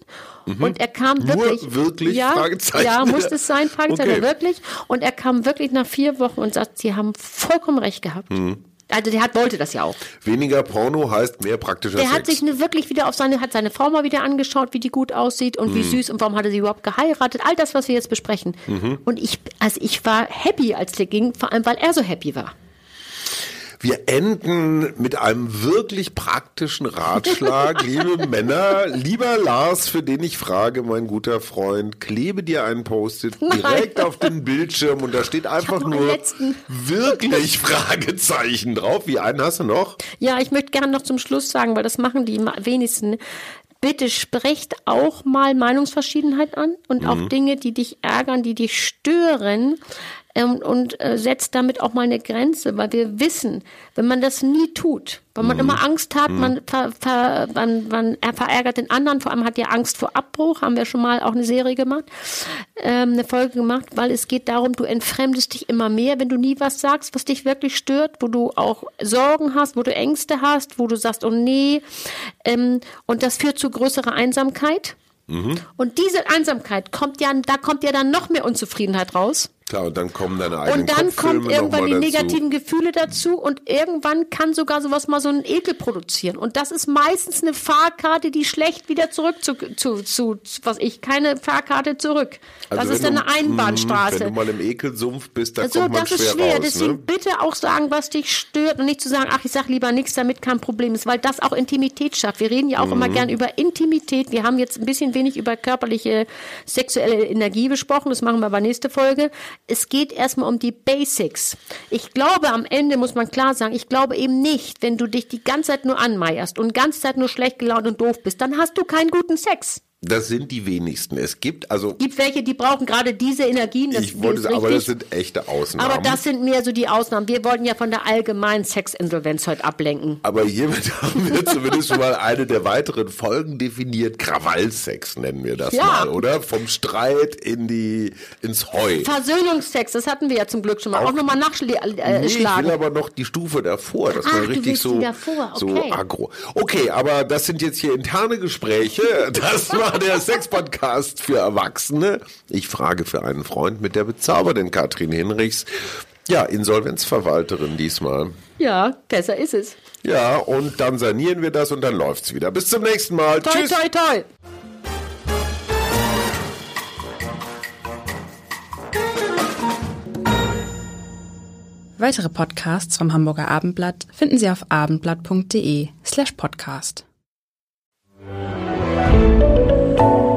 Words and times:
Und 0.46 0.80
er 0.80 0.88
kam 0.88 1.18
Nur 1.18 1.28
wirklich. 1.38 1.74
wirklich? 1.74 2.14
Ja, 2.16 2.32
Fragezeichen. 2.32 2.84
ja, 2.86 3.04
muss 3.04 3.26
es 3.26 3.46
sein, 3.46 3.68
Fragezeichen, 3.68 4.10
Okay. 4.12 4.22
wirklich. 4.22 4.62
Und 4.88 5.02
er 5.02 5.12
kam 5.12 5.44
wirklich 5.44 5.72
nach 5.72 5.86
vier 5.86 6.18
Wochen 6.18 6.40
und 6.40 6.54
sagt, 6.54 6.78
Sie 6.78 6.94
haben 6.94 7.12
vollkommen 7.14 7.78
recht 7.78 8.00
gehabt. 8.02 8.30
Mhm. 8.30 8.64
Also 8.88 9.10
der 9.10 9.20
hat, 9.20 9.34
wollte 9.34 9.58
das 9.58 9.72
ja 9.72 9.82
auch. 9.82 9.96
Weniger 10.22 10.62
Porno 10.62 11.10
heißt 11.10 11.42
mehr 11.42 11.56
praktischer 11.56 11.96
Der 11.96 12.06
Sex. 12.06 12.16
hat 12.18 12.26
sich 12.26 12.40
ne, 12.42 12.60
wirklich 12.60 12.88
wieder 12.88 13.08
auf 13.08 13.16
seine, 13.16 13.40
hat 13.40 13.50
seine 13.52 13.70
Frau 13.70 13.90
mal 13.90 14.04
wieder 14.04 14.22
angeschaut, 14.22 14.68
wie 14.74 14.78
die 14.80 14.90
gut 14.90 15.10
aussieht 15.12 15.56
und 15.56 15.74
wie 15.74 15.80
Mhm. 15.80 15.90
süß 15.90 16.10
und 16.10 16.20
warum 16.20 16.36
hat 16.36 16.44
er 16.44 16.52
sie 16.52 16.58
überhaupt 16.58 16.84
geheiratet. 16.84 17.40
All 17.44 17.56
das, 17.56 17.74
was 17.74 17.88
wir 17.88 17.96
jetzt 17.96 18.08
besprechen. 18.08 18.56
Mhm. 18.68 18.98
Und 19.04 19.18
ich, 19.20 19.40
also 19.58 19.80
ich 19.82 20.04
war 20.04 20.26
happy, 20.30 20.72
als 20.74 20.92
der 20.92 21.06
ging, 21.06 21.34
vor 21.34 21.52
allem, 21.52 21.66
weil 21.66 21.76
er 21.78 21.92
so 21.92 22.00
happy 22.00 22.36
war. 22.36 22.52
Wir 23.80 24.08
enden 24.08 24.94
mit 25.00 25.18
einem 25.18 25.62
wirklich 25.62 26.14
praktischen 26.14 26.86
Ratschlag, 26.86 27.82
liebe 27.86 28.26
Männer. 28.26 28.86
Lieber 28.86 29.36
Lars, 29.38 29.88
für 29.88 30.02
den 30.02 30.22
ich 30.22 30.38
frage, 30.38 30.82
mein 30.82 31.06
guter 31.06 31.40
Freund, 31.40 32.00
klebe 32.00 32.42
dir 32.42 32.64
einen 32.64 32.84
Post-it 32.84 33.38
direkt 33.40 34.00
auf 34.00 34.18
den 34.18 34.44
Bildschirm 34.44 35.02
und 35.02 35.14
da 35.14 35.24
steht 35.24 35.46
einfach 35.46 35.80
nur 35.80 36.18
wirklich 36.68 37.58
Fragezeichen 37.58 38.74
drauf. 38.74 39.06
Wie 39.06 39.18
einen 39.18 39.40
hast 39.40 39.60
du 39.60 39.64
noch? 39.64 39.98
Ja, 40.18 40.38
ich 40.40 40.50
möchte 40.50 40.70
gerne 40.70 40.88
noch 40.88 41.02
zum 41.02 41.18
Schluss 41.18 41.50
sagen, 41.50 41.76
weil 41.76 41.82
das 41.82 41.98
machen 41.98 42.24
die 42.24 42.40
wenigsten. 42.58 43.16
Bitte 43.82 44.08
sprecht 44.08 44.74
auch 44.86 45.24
mal 45.26 45.54
Meinungsverschiedenheit 45.54 46.56
an 46.56 46.74
und 46.88 47.02
Mhm. 47.02 47.08
auch 47.08 47.28
Dinge, 47.28 47.56
die 47.56 47.72
dich 47.74 47.98
ärgern, 48.00 48.42
die 48.42 48.54
dich 48.54 48.82
stören. 48.84 49.76
Ähm, 50.36 50.56
und 50.56 51.00
äh, 51.00 51.16
setzt 51.16 51.54
damit 51.54 51.80
auch 51.80 51.94
mal 51.94 52.02
eine 52.02 52.18
Grenze, 52.18 52.76
weil 52.76 52.92
wir 52.92 53.18
wissen, 53.18 53.64
wenn 53.94 54.06
man 54.06 54.20
das 54.20 54.42
nie 54.42 54.74
tut, 54.74 55.22
weil 55.34 55.44
Mhm. 55.44 55.48
man 55.48 55.58
immer 55.60 55.82
Angst 55.82 56.14
hat, 56.14 56.30
man, 56.30 56.60
ver, 56.66 56.92
ver, 57.00 57.48
man, 57.54 57.88
man 57.88 58.18
er 58.20 58.34
verärgert 58.34 58.76
den 58.76 58.90
anderen, 58.90 59.22
vor 59.22 59.32
allem 59.32 59.44
hat 59.44 59.56
ja 59.56 59.68
Angst 59.68 59.96
vor 59.96 60.10
Abbruch, 60.14 60.60
haben 60.60 60.76
wir 60.76 60.84
schon 60.84 61.00
mal 61.00 61.20
auch 61.22 61.32
eine 61.32 61.44
Serie 61.44 61.74
gemacht, 61.74 62.04
ähm, 62.76 63.14
eine 63.14 63.24
Folge 63.24 63.54
gemacht, 63.54 63.86
weil 63.94 64.10
es 64.10 64.28
geht 64.28 64.48
darum, 64.48 64.74
du 64.74 64.84
entfremdest 64.84 65.54
dich 65.54 65.70
immer 65.70 65.88
mehr, 65.88 66.20
wenn 66.20 66.28
du 66.28 66.36
nie 66.36 66.60
was 66.60 66.80
sagst, 66.80 67.14
was 67.14 67.24
dich 67.24 67.46
wirklich 67.46 67.74
stört, 67.74 68.16
wo 68.20 68.28
du 68.28 68.50
auch 68.56 68.84
Sorgen 69.00 69.54
hast, 69.54 69.74
wo 69.74 69.82
du 69.82 69.94
Ängste 69.94 70.42
hast, 70.42 70.78
wo 70.78 70.86
du 70.86 70.96
sagst, 70.96 71.24
oh 71.24 71.30
nee, 71.30 71.80
ähm, 72.44 72.80
und 73.06 73.22
das 73.22 73.38
führt 73.38 73.58
zu 73.58 73.70
größerer 73.70 74.12
Einsamkeit. 74.12 74.96
Und 75.76 75.98
diese 75.98 76.30
Einsamkeit 76.30 76.92
kommt 76.92 77.20
ja, 77.20 77.32
da 77.34 77.56
kommt 77.56 77.82
ja 77.82 77.90
dann 77.90 78.12
noch 78.12 78.28
mehr 78.28 78.44
Unzufriedenheit 78.44 79.16
raus. 79.16 79.50
Klar, 79.68 79.86
und 79.86 79.96
dann 79.96 80.12
kommen 80.12 80.38
deine 80.38 80.60
eigenen 80.60 80.82
Und 80.82 80.90
dann 80.96 81.16
kommt 81.16 81.50
irgendwann 81.50 81.86
die 81.86 81.90
dazu. 81.92 82.00
negativen 82.04 82.50
Gefühle 82.50 82.92
dazu 82.92 83.36
und 83.36 83.62
irgendwann 83.68 84.30
kann 84.30 84.54
sogar 84.54 84.80
sowas 84.80 85.08
mal 85.08 85.20
so 85.20 85.28
einen 85.28 85.44
Ekel 85.44 85.74
produzieren. 85.74 86.36
Und 86.36 86.56
das 86.56 86.70
ist 86.70 86.86
meistens 86.86 87.42
eine 87.42 87.52
Fahrkarte, 87.52 88.30
die 88.30 88.44
schlecht 88.44 88.88
wieder 88.88 89.10
zurück 89.10 89.42
zu, 89.42 89.54
zu, 89.74 90.02
zu 90.02 90.38
was 90.62 90.78
ich, 90.78 91.00
keine 91.00 91.36
Fahrkarte 91.36 91.98
zurück. 91.98 92.38
Also 92.70 92.84
das 92.84 92.96
ist 93.00 93.04
dann 93.04 93.18
eine 93.18 93.26
Einbahnstraße. 93.28 94.20
Wenn 94.20 94.28
du 94.28 94.34
mal 94.34 94.48
im 94.48 94.60
Ekelsumpf 94.60 95.30
bist, 95.30 95.58
da 95.58 95.62
Also 95.62 95.80
kommt 95.80 95.94
man 95.94 96.02
das 96.04 96.12
ist 96.12 96.32
schwer, 96.32 96.52
raus. 96.54 96.60
deswegen 96.62 96.92
ne? 96.92 96.98
bitte 97.04 97.40
auch 97.40 97.56
sagen, 97.56 97.90
was 97.90 98.08
dich 98.10 98.36
stört 98.36 98.78
und 98.78 98.84
nicht 98.84 99.00
zu 99.00 99.08
sagen, 99.08 99.30
ach, 99.32 99.40
ich 99.44 99.50
sag 99.50 99.66
lieber 99.66 99.90
nichts, 99.90 100.12
damit 100.14 100.42
kein 100.42 100.60
Problem 100.60 100.94
ist, 100.94 101.06
weil 101.06 101.18
das 101.18 101.40
auch 101.40 101.52
Intimität 101.52 102.16
schafft. 102.16 102.38
Wir 102.38 102.52
reden 102.52 102.68
ja 102.68 102.78
auch 102.78 102.86
Mhm. 102.86 102.92
immer 102.92 103.08
gern 103.08 103.28
über 103.30 103.58
Intimität. 103.58 104.30
Wir 104.30 104.44
haben 104.44 104.60
jetzt 104.60 104.78
ein 104.78 104.86
bisschen 104.86 105.12
wenig 105.14 105.36
über 105.36 105.56
körperliche 105.56 106.28
sexuelle 106.66 107.24
Energie 107.26 107.68
besprochen, 107.68 108.10
das 108.10 108.22
machen 108.22 108.38
wir 108.38 108.48
bei 108.50 108.60
nächste 108.60 108.90
Folge. 108.90 109.32
Es 109.66 109.88
geht 109.88 110.12
erstmal 110.12 110.48
um 110.48 110.58
die 110.58 110.72
Basics. 110.72 111.56
Ich 111.90 112.12
glaube, 112.12 112.48
am 112.48 112.64
Ende 112.64 112.96
muss 112.96 113.14
man 113.14 113.30
klar 113.30 113.54
sagen, 113.54 113.74
ich 113.74 113.88
glaube 113.88 114.16
eben 114.16 114.40
nicht, 114.40 114.82
wenn 114.82 114.96
du 114.96 115.06
dich 115.06 115.28
die 115.28 115.42
ganze 115.42 115.72
Zeit 115.72 115.84
nur 115.84 115.98
anmeierst 115.98 116.58
und 116.58 116.68
die 116.68 116.80
ganze 116.80 117.00
Zeit 117.00 117.16
nur 117.16 117.28
schlecht 117.28 117.58
gelaunt 117.58 117.86
und 117.86 118.00
doof 118.00 118.22
bist, 118.22 118.40
dann 118.40 118.58
hast 118.58 118.78
du 118.78 118.84
keinen 118.84 119.10
guten 119.10 119.36
Sex. 119.36 119.82
Das 120.02 120.28
sind 120.28 120.52
die 120.52 120.66
wenigsten. 120.66 121.16
Es 121.16 121.40
gibt 121.40 121.70
also, 121.70 121.94
Gibt 121.94 122.18
welche, 122.18 122.42
die 122.42 122.52
brauchen 122.52 122.84
gerade 122.84 123.14
diese 123.14 123.44
Energien. 123.44 123.92
Das 123.92 124.04
ich 124.04 124.22
wollte 124.22 124.42
sagen, 124.42 124.54
aber 124.56 124.70
das 124.70 124.84
sind 124.84 125.10
echte 125.10 125.48
Ausnahmen. 125.48 125.90
Aber 125.90 126.02
das 126.02 126.22
sind 126.22 126.44
mehr 126.44 126.62
so 126.62 126.70
die 126.70 126.86
Ausnahmen. 126.86 127.26
Wir 127.28 127.42
wollten 127.44 127.64
ja 127.64 127.74
von 127.74 127.90
der 127.90 128.06
allgemeinen 128.06 128.64
Sexinsolvenz 128.64 129.46
heute 129.46 129.64
ablenken. 129.64 130.20
Aber 130.22 130.44
hiermit 130.44 130.92
haben 131.02 131.32
wir 131.32 131.46
zumindest 131.46 131.88
schon 131.88 131.98
mal 131.98 132.14
eine 132.14 132.46
der 132.46 132.62
weiteren 132.64 133.08
Folgen 133.08 133.56
definiert. 133.56 134.18
Krawallsex 134.18 135.16
nennen 135.16 135.42
wir 135.44 135.56
das 135.56 135.72
Ja. 135.72 135.84
mal, 135.84 136.08
oder? 136.10 136.42
Vom 136.42 136.68
Streit 136.68 137.34
in 137.36 137.66
die, 137.66 138.12
ins 138.42 138.74
Heu. 138.74 139.02
Versöhnungsex, 139.02 139.92
das 139.92 140.06
hatten 140.06 140.28
wir 140.28 140.36
ja 140.36 140.46
zum 140.46 140.60
Glück 140.60 140.82
schon 140.82 140.92
mal. 140.92 141.04
Auch, 141.06 141.12
nochmal 141.14 141.38
nachschlagen. 141.38 141.98
Äh, 141.98 142.20
Nee, 142.20 142.26
ich 142.26 142.38
will 142.38 142.70
aber 142.70 142.90
noch 142.90 143.08
die 143.08 143.24
Stufe 143.24 143.62
davor, 143.62 144.12
Ach, 144.22 144.32
man 144.32 144.42
du 144.42 144.48
richtig 144.50 144.78
so, 144.78 145.00
davor, 145.00 145.52
so 145.56 145.68
okay. 145.68 145.90
aggro. 145.90 146.30
Okay, 146.54 146.90
aber 146.90 147.24
das 147.24 147.46
sind 147.46 147.62
jetzt 147.62 147.78
hier 147.78 147.94
interne 147.94 148.38
Gespräche. 148.38 149.02
Das 149.32 149.70
war 149.92 149.98
der 149.98 150.18
Sex-Podcast 150.20 151.20
für 151.22 151.38
Erwachsene. 151.38 152.20
Ich 152.50 152.66
frage 152.68 153.04
für 153.04 153.22
einen 153.24 153.44
Freund 153.44 153.80
mit 153.80 153.94
der 153.94 154.04
bezaubernden 154.04 154.70
Katrin 154.70 155.12
Hinrichs. 155.12 155.64
Ja, 156.28 156.42
Insolvenzverwalterin 156.42 157.76
diesmal. 157.76 158.30
ja, 158.58 158.96
besser 159.08 159.36
ist 159.36 159.54
es. 159.54 159.76
Ja, 160.02 160.38
und 160.38 160.80
dann 160.80 160.98
sanieren 160.98 161.40
wir 161.40 161.50
das 161.52 161.70
und 161.70 161.82
dann 161.82 161.94
läuft's 161.94 162.34
wieder. 162.34 162.50
Bis 162.50 162.68
zum 162.68 162.82
nächsten 162.82 163.14
Mal. 163.14 163.40
Toi, 163.42 163.52
Tschüss. 163.52 163.70
toi, 163.70 163.88
toi. 163.88 164.24
Weitere 171.98 172.28
Podcasts 172.28 172.98
vom 172.98 173.12
Hamburger 173.12 173.48
Abendblatt 173.48 174.06
finden 174.12 174.38
Sie 174.38 174.50
auf 174.50 174.66
abendblatt.de 174.68 175.88
slash 176.04 176.32
podcast. 176.32 177.06